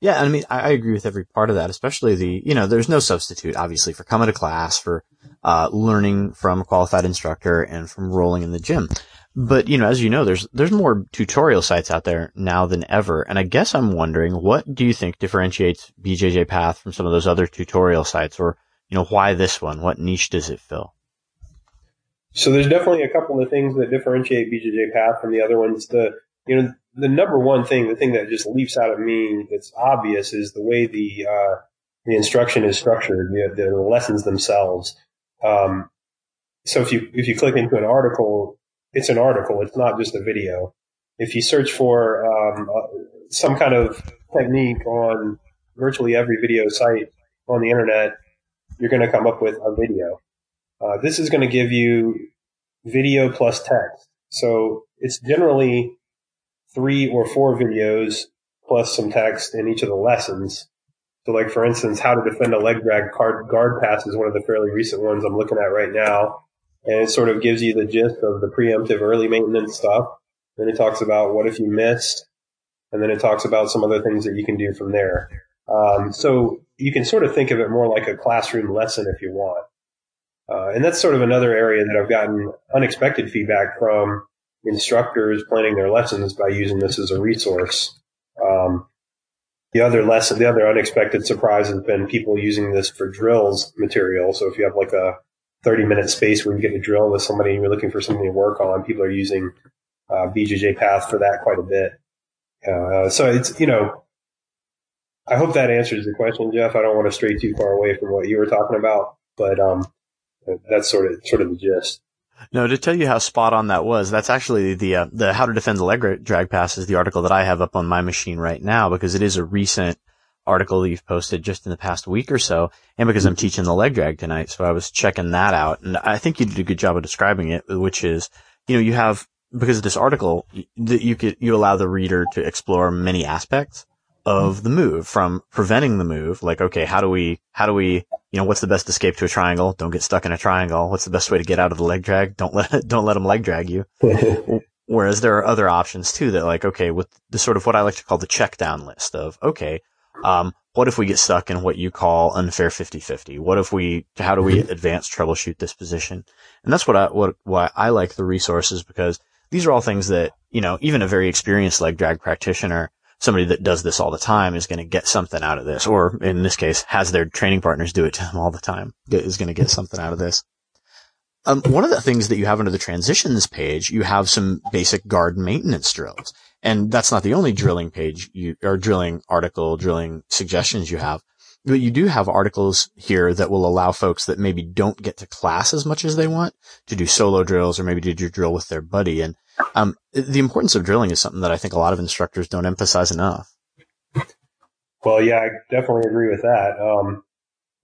Yeah, 0.00 0.20
I 0.20 0.28
mean, 0.28 0.44
I 0.48 0.70
agree 0.70 0.94
with 0.94 1.04
every 1.04 1.26
part 1.26 1.50
of 1.50 1.56
that, 1.56 1.68
especially 1.68 2.14
the, 2.14 2.42
you 2.44 2.54
know, 2.54 2.66
there's 2.66 2.88
no 2.88 3.00
substitute, 3.00 3.54
obviously, 3.54 3.92
for 3.92 4.02
coming 4.02 4.28
to 4.28 4.32
class, 4.32 4.78
for 4.78 5.04
uh, 5.44 5.68
learning 5.70 6.32
from 6.32 6.62
a 6.62 6.64
qualified 6.64 7.04
instructor, 7.04 7.62
and 7.62 7.90
from 7.90 8.10
rolling 8.10 8.42
in 8.42 8.50
the 8.50 8.58
gym. 8.58 8.88
But, 9.36 9.68
you 9.68 9.76
know, 9.76 9.88
as 9.88 10.02
you 10.02 10.08
know, 10.08 10.24
there's, 10.24 10.48
there's 10.54 10.72
more 10.72 11.04
tutorial 11.12 11.60
sites 11.60 11.90
out 11.90 12.04
there 12.04 12.32
now 12.34 12.64
than 12.64 12.90
ever. 12.90 13.22
And 13.22 13.38
I 13.38 13.42
guess 13.42 13.74
I'm 13.74 13.92
wondering, 13.92 14.32
what 14.32 14.74
do 14.74 14.86
you 14.86 14.94
think 14.94 15.18
differentiates 15.18 15.92
BJJ 16.00 16.48
Path 16.48 16.78
from 16.78 16.94
some 16.94 17.04
of 17.04 17.12
those 17.12 17.26
other 17.26 17.46
tutorial 17.46 18.04
sites? 18.04 18.40
Or, 18.40 18.56
you 18.88 18.96
know, 18.96 19.04
why 19.04 19.34
this 19.34 19.60
one? 19.60 19.82
What 19.82 19.98
niche 19.98 20.30
does 20.30 20.48
it 20.48 20.60
fill? 20.60 20.94
So 22.32 22.50
there's 22.50 22.68
definitely 22.68 23.02
a 23.02 23.12
couple 23.12 23.40
of 23.42 23.50
things 23.50 23.76
that 23.76 23.90
differentiate 23.90 24.50
BJJ 24.50 24.92
Path 24.94 25.20
from 25.20 25.32
the 25.32 25.42
other 25.42 25.58
ones. 25.58 25.88
The, 25.88 26.12
you 26.46 26.56
know, 26.56 26.72
the 26.94 27.08
number 27.08 27.38
one 27.38 27.64
thing, 27.64 27.88
the 27.88 27.96
thing 27.96 28.12
that 28.12 28.28
just 28.28 28.46
leaps 28.46 28.76
out 28.76 28.90
at 28.90 28.98
me 28.98 29.46
that's 29.50 29.72
obvious 29.76 30.32
is 30.32 30.52
the 30.52 30.62
way 30.62 30.86
the, 30.86 31.26
uh, 31.26 31.54
the 32.04 32.16
instruction 32.16 32.64
is 32.64 32.78
structured, 32.78 33.30
the, 33.32 33.62
the 33.62 33.76
lessons 33.76 34.24
themselves. 34.24 34.96
Um, 35.44 35.90
so 36.64 36.80
if 36.80 36.92
you, 36.92 37.08
if 37.14 37.28
you 37.28 37.36
click 37.36 37.56
into 37.56 37.76
an 37.76 37.84
article, 37.84 38.58
it's 38.92 39.08
an 39.08 39.18
article. 39.18 39.62
It's 39.62 39.76
not 39.76 39.98
just 39.98 40.14
a 40.14 40.22
video. 40.22 40.74
If 41.18 41.34
you 41.34 41.42
search 41.42 41.70
for 41.70 42.26
um, 42.26 42.68
uh, 42.68 42.86
some 43.30 43.56
kind 43.56 43.74
of 43.74 44.02
technique 44.36 44.84
on 44.86 45.38
virtually 45.76 46.16
every 46.16 46.36
video 46.40 46.68
site 46.68 47.12
on 47.46 47.60
the 47.60 47.70
internet, 47.70 48.12
you're 48.78 48.90
going 48.90 49.02
to 49.02 49.10
come 49.10 49.26
up 49.26 49.40
with 49.40 49.54
a 49.54 49.74
video. 49.74 50.20
Uh, 50.80 50.96
this 51.02 51.18
is 51.18 51.30
going 51.30 51.42
to 51.42 51.46
give 51.46 51.70
you 51.70 52.30
video 52.84 53.30
plus 53.30 53.62
text. 53.62 54.08
So 54.30 54.84
it's 54.98 55.20
generally 55.20 55.96
three 56.74 57.08
or 57.08 57.26
four 57.26 57.58
videos 57.58 58.24
plus 58.66 58.94
some 58.94 59.10
text 59.10 59.54
in 59.54 59.68
each 59.68 59.82
of 59.82 59.88
the 59.88 59.94
lessons. 59.94 60.68
So 61.26 61.32
like 61.32 61.50
for 61.50 61.64
instance, 61.64 62.00
how 62.00 62.14
to 62.14 62.30
defend 62.30 62.54
a 62.54 62.58
leg 62.58 62.82
drag 62.82 63.12
guard, 63.12 63.48
guard 63.48 63.82
pass 63.82 64.06
is 64.06 64.16
one 64.16 64.28
of 64.28 64.34
the 64.34 64.42
fairly 64.46 64.70
recent 64.70 65.02
ones 65.02 65.24
I'm 65.24 65.36
looking 65.36 65.58
at 65.58 65.72
right 65.72 65.92
now 65.92 66.44
and 66.84 67.02
it 67.02 67.10
sort 67.10 67.28
of 67.28 67.42
gives 67.42 67.62
you 67.62 67.74
the 67.74 67.84
gist 67.84 68.16
of 68.22 68.40
the 68.40 68.48
preemptive 68.48 69.00
early 69.00 69.28
maintenance 69.28 69.76
stuff. 69.76 70.06
Then 70.56 70.68
it 70.68 70.76
talks 70.76 71.00
about 71.00 71.34
what 71.34 71.46
if 71.46 71.58
you 71.58 71.70
missed, 71.70 72.26
and 72.92 73.02
then 73.02 73.10
it 73.10 73.20
talks 73.20 73.44
about 73.44 73.70
some 73.70 73.84
other 73.84 74.02
things 74.02 74.24
that 74.24 74.36
you 74.36 74.44
can 74.44 74.56
do 74.56 74.74
from 74.74 74.92
there. 74.92 75.28
Um, 75.68 76.12
so 76.12 76.60
you 76.78 76.92
can 76.92 77.04
sort 77.04 77.24
of 77.24 77.34
think 77.34 77.50
of 77.50 77.60
it 77.60 77.70
more 77.70 77.88
like 77.88 78.08
a 78.08 78.16
classroom 78.16 78.72
lesson 78.72 79.06
if 79.14 79.22
you 79.22 79.32
want. 79.32 79.64
Uh, 80.48 80.70
and 80.70 80.84
that's 80.84 81.00
sort 81.00 81.14
of 81.14 81.22
another 81.22 81.56
area 81.56 81.84
that 81.84 81.96
I've 81.96 82.08
gotten 82.08 82.52
unexpected 82.74 83.30
feedback 83.30 83.78
from 83.78 84.24
instructors 84.64 85.42
planning 85.48 85.74
their 85.74 85.90
lessons 85.90 86.34
by 86.34 86.48
using 86.48 86.78
this 86.78 86.98
as 86.98 87.10
a 87.10 87.20
resource. 87.20 87.98
Um, 88.44 88.86
the 89.72 89.80
other 89.80 90.04
lesson, 90.04 90.38
the 90.38 90.48
other 90.48 90.68
unexpected 90.68 91.26
surprise 91.26 91.68
has 91.68 91.80
been 91.82 92.06
people 92.06 92.38
using 92.38 92.72
this 92.72 92.90
for 92.90 93.08
drills 93.08 93.72
material. 93.76 94.32
So 94.32 94.48
if 94.48 94.58
you 94.58 94.64
have 94.64 94.76
like 94.76 94.92
a 94.92 95.14
30 95.62 95.84
minute 95.84 96.08
space 96.08 96.44
where 96.44 96.56
you 96.56 96.62
get 96.62 96.72
to 96.72 96.80
drill 96.80 97.10
with 97.10 97.22
somebody 97.22 97.50
and 97.50 97.62
you're 97.62 97.70
looking 97.70 97.90
for 97.90 98.00
something 98.00 98.24
to 98.24 98.30
work 98.30 98.60
on. 98.60 98.82
People 98.82 99.02
are 99.02 99.10
using 99.10 99.50
uh, 100.08 100.26
BJJ 100.34 100.76
Path 100.76 101.10
for 101.10 101.18
that 101.18 101.40
quite 101.42 101.58
a 101.58 101.62
bit. 101.62 101.92
Uh, 102.66 103.08
so 103.08 103.30
it's, 103.30 103.58
you 103.60 103.66
know, 103.66 104.04
I 105.28 105.36
hope 105.36 105.54
that 105.54 105.70
answers 105.70 106.04
the 106.04 106.14
question, 106.14 106.50
Jeff. 106.52 106.74
I 106.74 106.82
don't 106.82 106.96
want 106.96 107.08
to 107.08 107.12
stray 107.12 107.36
too 107.36 107.54
far 107.56 107.72
away 107.72 107.96
from 107.96 108.10
what 108.10 108.28
you 108.28 108.38
were 108.38 108.46
talking 108.46 108.76
about, 108.76 109.16
but 109.36 109.60
um, 109.60 109.86
that's 110.68 110.90
sort 110.90 111.12
of 111.12 111.20
sort 111.24 111.42
of 111.42 111.50
the 111.50 111.56
gist. 111.56 112.00
No, 112.52 112.66
to 112.66 112.78
tell 112.78 112.94
you 112.94 113.06
how 113.06 113.18
spot 113.18 113.52
on 113.52 113.68
that 113.68 113.84
was, 113.84 114.10
that's 114.10 114.30
actually 114.30 114.74
the 114.74 114.96
uh, 114.96 115.06
the 115.12 115.32
how 115.32 115.46
to 115.46 115.52
defend 115.52 115.78
the 115.78 115.84
leg 115.84 116.24
drag 116.24 116.50
pass 116.50 116.78
is 116.78 116.86
the 116.86 116.94
article 116.94 117.22
that 117.22 117.32
I 117.32 117.44
have 117.44 117.60
up 117.60 117.76
on 117.76 117.86
my 117.86 118.00
machine 118.00 118.38
right 118.38 118.62
now 118.62 118.88
because 118.88 119.14
it 119.14 119.22
is 119.22 119.36
a 119.36 119.44
recent 119.44 119.98
article 120.46 120.80
that 120.80 120.88
you've 120.88 121.06
posted 121.06 121.42
just 121.42 121.66
in 121.66 121.70
the 121.70 121.76
past 121.76 122.06
week 122.06 122.32
or 122.32 122.38
so, 122.38 122.70
and 122.96 123.06
because 123.06 123.26
I'm 123.26 123.36
teaching 123.36 123.64
the 123.64 123.74
leg 123.74 123.94
drag 123.94 124.18
tonight, 124.18 124.50
so 124.50 124.64
I 124.64 124.72
was 124.72 124.90
checking 124.90 125.32
that 125.32 125.54
out, 125.54 125.82
and 125.82 125.96
I 125.98 126.18
think 126.18 126.40
you 126.40 126.46
did 126.46 126.58
a 126.58 126.64
good 126.64 126.78
job 126.78 126.96
of 126.96 127.02
describing 127.02 127.50
it, 127.50 127.64
which 127.68 128.04
is, 128.04 128.30
you 128.66 128.76
know, 128.76 128.80
you 128.80 128.94
have 128.94 129.28
because 129.56 129.78
of 129.78 129.82
this 129.82 129.96
article, 129.96 130.46
that 130.76 131.02
you 131.02 131.16
could 131.16 131.36
you 131.40 131.54
allow 131.54 131.76
the 131.76 131.88
reader 131.88 132.24
to 132.32 132.40
explore 132.40 132.90
many 132.90 133.24
aspects 133.24 133.86
of 134.26 134.62
the 134.62 134.70
move, 134.70 135.06
from 135.06 135.42
preventing 135.50 135.98
the 135.98 136.04
move, 136.04 136.42
like 136.42 136.60
okay, 136.60 136.84
how 136.84 137.00
do 137.00 137.08
we 137.08 137.40
how 137.52 137.66
do 137.66 137.74
we 137.74 138.04
you 138.32 138.38
know 138.38 138.44
what's 138.44 138.60
the 138.60 138.66
best 138.66 138.88
escape 138.88 139.16
to 139.16 139.24
a 139.24 139.28
triangle? 139.28 139.72
Don't 139.72 139.90
get 139.90 140.02
stuck 140.02 140.26
in 140.26 140.32
a 140.32 140.38
triangle. 140.38 140.90
What's 140.90 141.04
the 141.04 141.10
best 141.10 141.30
way 141.30 141.38
to 141.38 141.44
get 141.44 141.58
out 141.58 141.72
of 141.72 141.78
the 141.78 141.84
leg 141.84 142.02
drag? 142.02 142.36
Don't 142.36 142.54
let 142.54 142.70
don't 142.88 143.04
let 143.04 143.14
them 143.14 143.24
leg 143.24 143.42
drag 143.42 143.70
you. 143.70 143.86
Whereas 144.90 145.20
there 145.20 145.38
are 145.38 145.46
other 145.46 145.68
options 145.68 146.12
too 146.12 146.32
that 146.32 146.44
like, 146.44 146.64
okay, 146.64 146.90
with 146.90 147.06
the 147.30 147.38
sort 147.38 147.56
of 147.56 147.64
what 147.64 147.76
I 147.76 147.82
like 147.82 147.94
to 147.94 148.04
call 148.04 148.18
the 148.18 148.26
check 148.26 148.56
down 148.56 148.84
list 148.84 149.14
of, 149.14 149.38
okay, 149.40 149.82
um, 150.24 150.52
what 150.72 150.88
if 150.88 150.98
we 150.98 151.06
get 151.06 151.20
stuck 151.20 151.48
in 151.48 151.62
what 151.62 151.78
you 151.78 151.92
call 151.92 152.34
unfair 152.34 152.70
50-50? 152.70 153.38
What 153.38 153.58
if 153.58 153.72
we, 153.72 154.06
how 154.18 154.34
do 154.34 154.42
we 154.42 154.56
mm-hmm. 154.56 154.72
advance 154.72 155.08
troubleshoot 155.08 155.58
this 155.58 155.74
position? 155.74 156.24
And 156.64 156.72
that's 156.72 156.88
what 156.88 156.96
I, 156.96 157.06
what, 157.06 157.36
why 157.44 157.70
I 157.76 157.90
like 157.90 158.14
the 158.14 158.24
resources 158.24 158.82
because 158.82 159.20
these 159.52 159.64
are 159.64 159.70
all 159.70 159.80
things 159.80 160.08
that, 160.08 160.32
you 160.50 160.60
know, 160.60 160.76
even 160.80 161.02
a 161.02 161.06
very 161.06 161.28
experienced 161.28 161.80
leg 161.80 161.96
drag 161.96 162.20
practitioner, 162.20 162.90
somebody 163.20 163.44
that 163.46 163.62
does 163.62 163.82
this 163.82 164.00
all 164.00 164.10
the 164.10 164.18
time 164.18 164.54
is 164.54 164.66
going 164.66 164.78
to 164.78 164.84
get 164.84 165.06
something 165.06 165.42
out 165.42 165.58
of 165.58 165.66
this, 165.66 165.86
or 165.86 166.18
in 166.22 166.42
this 166.42 166.56
case, 166.56 166.82
has 166.88 167.12
their 167.12 167.26
training 167.26 167.60
partners 167.60 167.92
do 167.92 168.04
it 168.04 168.14
to 168.14 168.22
them 168.22 168.36
all 168.36 168.50
the 168.50 168.58
time, 168.58 168.92
is 169.10 169.36
going 169.36 169.48
to 169.48 169.54
get 169.54 169.70
something 169.70 170.00
out 170.00 170.12
of 170.12 170.18
this. 170.18 170.42
Um, 171.46 171.62
one 171.66 171.84
of 171.84 171.90
the 171.90 172.00
things 172.00 172.28
that 172.28 172.36
you 172.36 172.46
have 172.46 172.58
under 172.58 172.70
the 172.70 172.78
transitions 172.78 173.46
page, 173.46 173.90
you 173.90 174.02
have 174.02 174.28
some 174.28 174.60
basic 174.72 175.06
guard 175.06 175.38
maintenance 175.38 175.92
drills. 175.92 176.34
And 176.62 176.90
that's 176.90 177.10
not 177.10 177.22
the 177.22 177.32
only 177.32 177.52
drilling 177.52 177.90
page 177.90 178.28
you, 178.34 178.56
or 178.62 178.76
drilling 178.76 179.22
article, 179.28 179.76
drilling 179.78 180.22
suggestions 180.28 180.90
you 180.90 180.98
have. 180.98 181.22
But 181.64 181.80
you 181.80 181.90
do 181.90 182.06
have 182.06 182.28
articles 182.28 182.90
here 182.94 183.34
that 183.34 183.50
will 183.50 183.66
allow 183.66 183.92
folks 183.92 184.26
that 184.26 184.38
maybe 184.38 184.62
don't 184.62 185.00
get 185.00 185.18
to 185.18 185.26
class 185.26 185.74
as 185.74 185.84
much 185.84 186.04
as 186.04 186.16
they 186.16 186.26
want 186.26 186.54
to 186.86 186.96
do 186.96 187.06
solo 187.06 187.44
drills 187.44 187.78
or 187.78 187.84
maybe 187.84 188.00
to 188.02 188.14
do 188.14 188.30
drill 188.30 188.52
with 188.52 188.68
their 188.68 188.80
buddy. 188.82 189.20
And, 189.20 189.34
um, 189.74 189.96
the 190.12 190.38
importance 190.38 190.74
of 190.74 190.84
drilling 190.84 191.10
is 191.10 191.20
something 191.20 191.40
that 191.40 191.50
I 191.50 191.56
think 191.56 191.74
a 191.74 191.78
lot 191.78 191.92
of 191.92 191.98
instructors 191.98 192.48
don't 192.48 192.66
emphasize 192.66 193.10
enough. 193.10 193.52
Well, 195.04 195.22
yeah, 195.22 195.38
I 195.38 195.48
definitely 195.70 196.10
agree 196.10 196.30
with 196.30 196.42
that. 196.42 196.78
Um, 196.78 197.22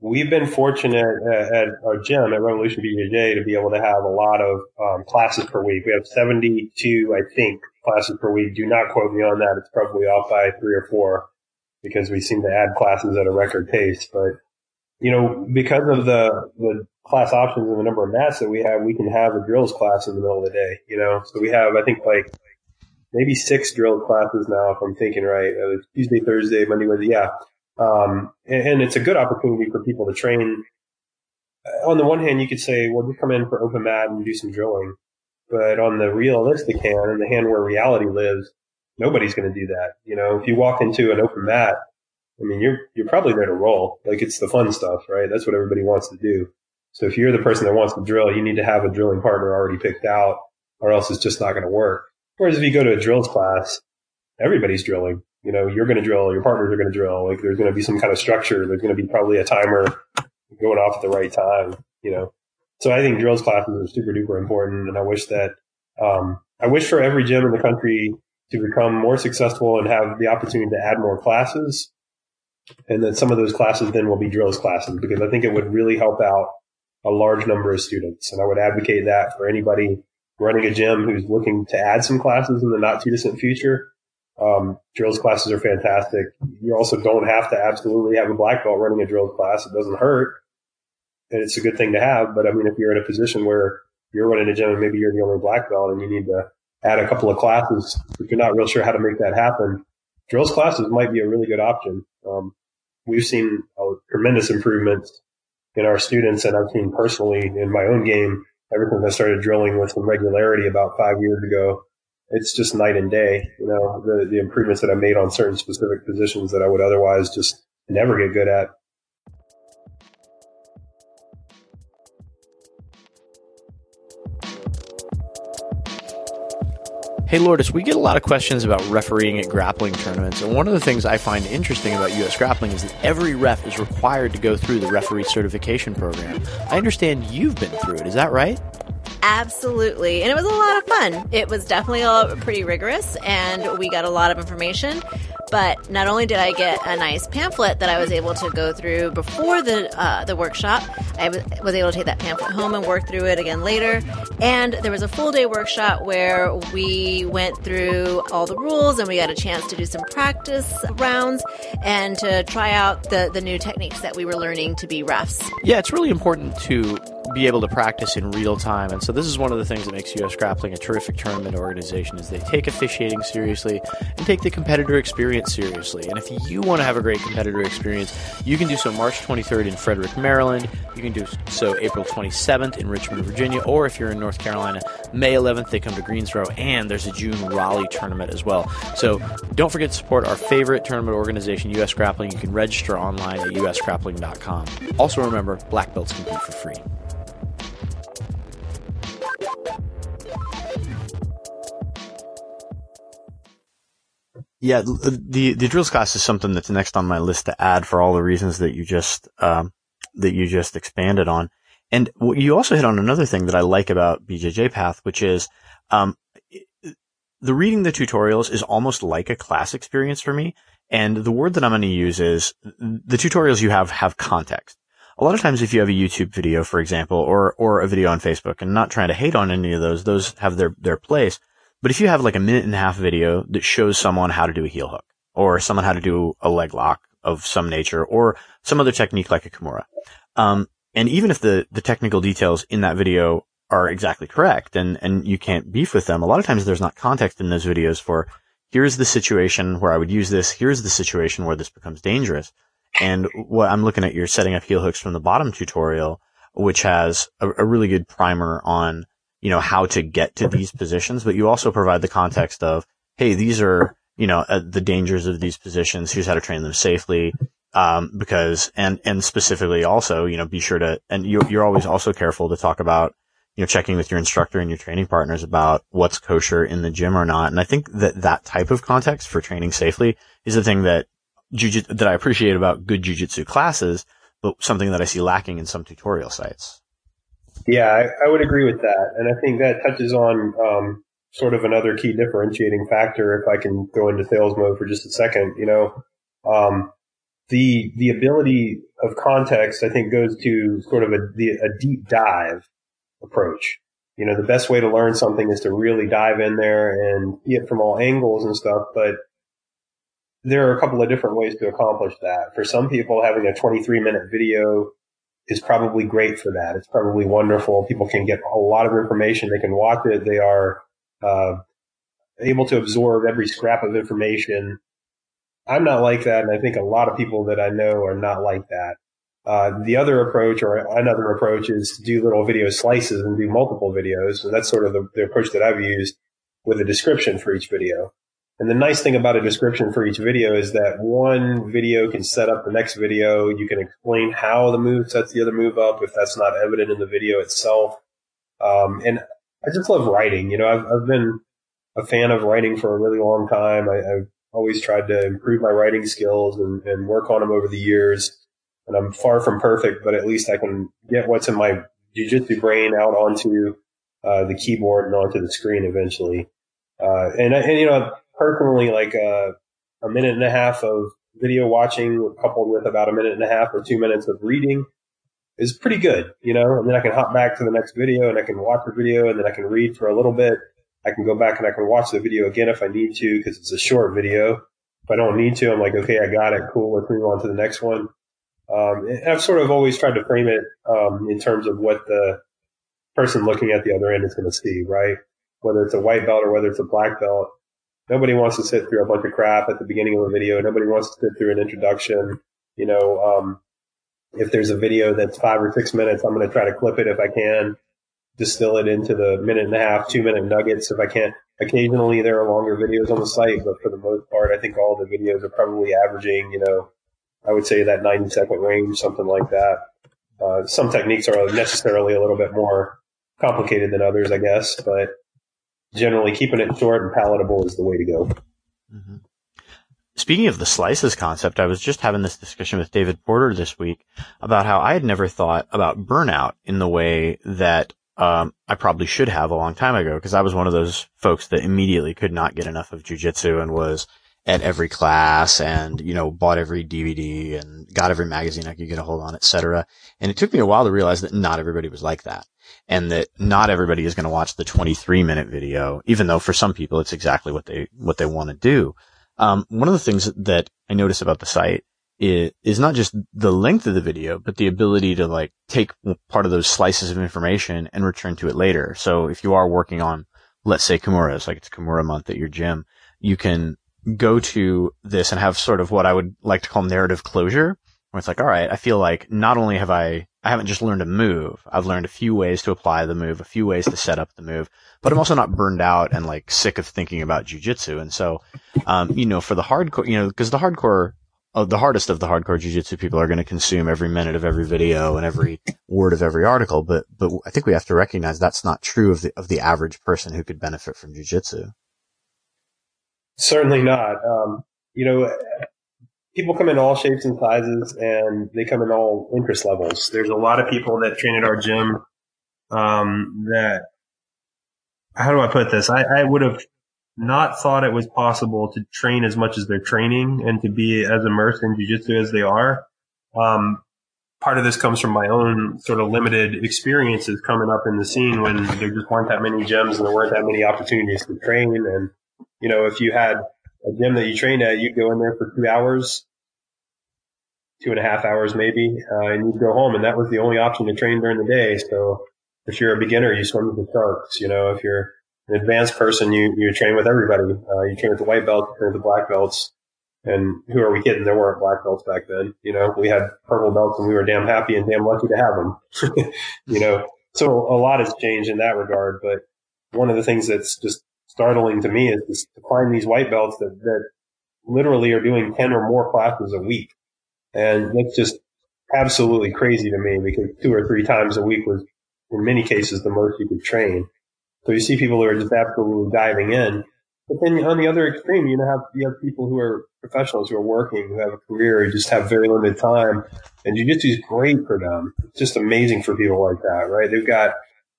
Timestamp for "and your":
274.60-274.78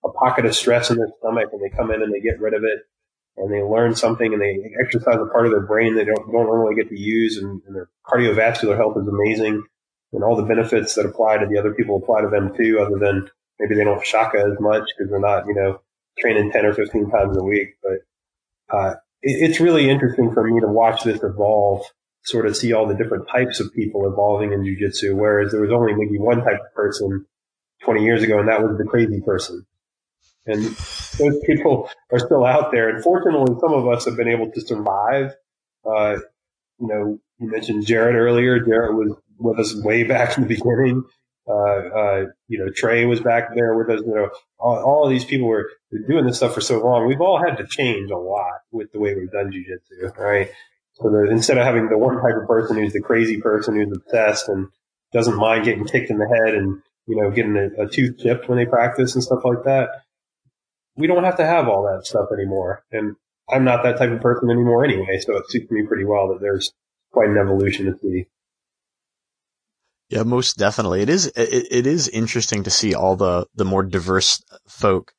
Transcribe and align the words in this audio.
a 0.05 0.09
pocket 0.09 0.45
of 0.45 0.55
stress 0.55 0.89
in 0.89 0.97
their 0.97 1.09
stomach, 1.19 1.49
and 1.51 1.61
they 1.61 1.75
come 1.75 1.91
in 1.91 2.01
and 2.01 2.13
they 2.13 2.21
get 2.21 2.39
rid 2.39 2.53
of 2.53 2.63
it, 2.63 2.79
and 3.37 3.53
they 3.53 3.61
learn 3.61 3.95
something, 3.95 4.33
and 4.33 4.41
they 4.41 4.59
exercise 4.83 5.15
a 5.15 5.31
part 5.31 5.45
of 5.45 5.51
their 5.51 5.65
brain 5.65 5.95
they 5.95 6.05
don't 6.05 6.31
don't 6.31 6.47
normally 6.47 6.75
get 6.75 6.89
to 6.89 6.99
use, 6.99 7.37
and, 7.37 7.61
and 7.67 7.75
their 7.75 7.89
cardiovascular 8.05 8.75
health 8.75 8.97
is 8.97 9.07
amazing, 9.07 9.63
and 10.13 10.23
all 10.23 10.35
the 10.35 10.43
benefits 10.43 10.95
that 10.95 11.05
apply 11.05 11.37
to 11.37 11.45
the 11.45 11.59
other 11.59 11.73
people 11.73 11.97
apply 11.97 12.21
to 12.21 12.29
them 12.29 12.55
too, 12.55 12.79
other 12.79 12.97
than 12.97 13.29
maybe 13.59 13.75
they 13.75 13.83
don't 13.83 14.05
shaka 14.05 14.39
as 14.39 14.59
much 14.59 14.83
because 14.97 15.11
they're 15.11 15.19
not, 15.19 15.45
you 15.47 15.55
know, 15.55 15.81
training 16.19 16.51
10 16.51 16.65
or 16.65 16.73
15 16.73 17.09
times 17.09 17.37
a 17.37 17.43
week. 17.43 17.77
But, 17.83 18.75
uh, 18.75 18.95
it, 19.21 19.49
it's 19.49 19.59
really 19.59 19.89
interesting 19.89 20.33
for 20.33 20.43
me 20.43 20.59
to 20.61 20.67
watch 20.67 21.03
this 21.03 21.21
evolve, 21.23 21.85
sort 22.23 22.45
of 22.45 22.55
see 22.55 22.73
all 22.73 22.87
the 22.87 22.95
different 22.95 23.27
types 23.27 23.59
of 23.59 23.73
people 23.73 24.11
evolving 24.11 24.53
in 24.53 24.63
jujitsu, 24.63 25.15
whereas 25.15 25.51
there 25.51 25.61
was 25.61 25.71
only 25.71 25.93
maybe 25.93 26.19
one 26.19 26.43
type 26.43 26.59
of 26.59 26.73
person 26.73 27.25
20 27.83 28.03
years 28.03 28.23
ago, 28.23 28.39
and 28.39 28.49
that 28.49 28.61
was 28.61 28.77
the 28.77 28.85
crazy 28.85 29.21
person. 29.21 29.65
And 30.47 30.63
those 31.19 31.39
people 31.45 31.89
are 32.11 32.19
still 32.19 32.45
out 32.45 32.71
there. 32.71 32.89
And 32.89 33.03
fortunately, 33.03 33.55
some 33.59 33.73
of 33.73 33.87
us 33.87 34.05
have 34.05 34.17
been 34.17 34.29
able 34.29 34.51
to 34.51 34.61
survive. 34.61 35.35
Uh, 35.85 36.17
you 36.79 36.87
know, 36.87 37.19
you 37.39 37.51
mentioned 37.51 37.85
Jarrett 37.85 38.15
earlier. 38.15 38.59
Jarrett 38.59 38.95
was 38.95 39.15
with 39.39 39.59
us 39.59 39.75
way 39.83 40.03
back 40.03 40.37
in 40.37 40.43
the 40.43 40.49
beginning 40.55 41.03
Uh, 41.47 41.53
uh, 41.53 42.25
you 42.49 42.59
know, 42.59 42.69
Trey 42.75 43.05
was 43.05 43.21
back 43.21 43.55
there 43.55 43.75
with 43.77 43.89
us. 43.89 44.01
You 44.05 44.15
know, 44.15 44.29
all, 44.59 44.77
all 44.83 45.03
of 45.05 45.09
these 45.11 45.25
people 45.25 45.47
were 45.47 45.69
doing 46.07 46.25
this 46.25 46.37
stuff 46.37 46.53
for 46.53 46.61
so 46.61 46.79
long. 46.83 47.07
We've 47.07 47.21
all 47.21 47.39
had 47.39 47.57
to 47.57 47.67
change 47.67 48.11
a 48.11 48.17
lot 48.17 48.61
with 48.71 48.91
the 48.91 48.99
way 48.99 49.15
we've 49.15 49.31
done 49.31 49.51
jujitsu, 49.51 50.17
right? 50.17 50.51
So 50.93 51.13
instead 51.29 51.57
of 51.57 51.65
having 51.65 51.89
the 51.89 51.97
one 51.97 52.15
type 52.17 52.35
of 52.41 52.47
person 52.47 52.77
who's 52.77 52.93
the 52.93 53.01
crazy 53.01 53.39
person 53.41 53.75
who's 53.75 53.95
obsessed 53.95 54.49
and 54.49 54.67
doesn't 55.13 55.37
mind 55.37 55.65
getting 55.65 55.85
kicked 55.85 56.09
in 56.09 56.17
the 56.17 56.27
head 56.27 56.55
and 56.55 56.81
you 57.07 57.15
know 57.15 57.31
getting 57.31 57.55
a, 57.57 57.83
a 57.83 57.87
tooth 57.87 58.17
chipped 58.19 58.49
when 58.49 58.57
they 58.57 58.65
practice 58.65 59.15
and 59.15 59.23
stuff 59.23 59.45
like 59.45 59.63
that, 59.65 59.89
we 60.97 61.07
don't 61.07 61.23
have 61.23 61.37
to 61.37 61.45
have 61.45 61.67
all 61.67 61.83
that 61.83 62.05
stuff 62.05 62.29
anymore. 62.33 62.83
And 62.91 63.15
I'm 63.49 63.63
not 63.63 63.83
that 63.83 63.97
type 63.97 64.11
of 64.11 64.21
person 64.21 64.49
anymore 64.49 64.83
anyway, 64.83 65.19
so 65.19 65.37
it 65.37 65.49
suits 65.49 65.71
me 65.71 65.85
pretty 65.87 66.05
well 66.05 66.29
that 66.29 66.41
there's 66.41 66.73
quite 67.11 67.29
an 67.29 67.37
evolution 67.37 67.85
to 67.85 67.97
see. 68.01 68.25
Yeah, 70.09 70.23
most 70.23 70.57
definitely. 70.57 71.01
It 71.01 71.09
is. 71.09 71.27
It, 71.27 71.67
it 71.69 71.87
is 71.87 72.07
interesting 72.07 72.63
to 72.63 72.69
see 72.69 72.95
all 72.95 73.15
the 73.15 73.45
the 73.55 73.65
more 73.65 73.83
diverse 73.83 74.41
folk 74.67 75.13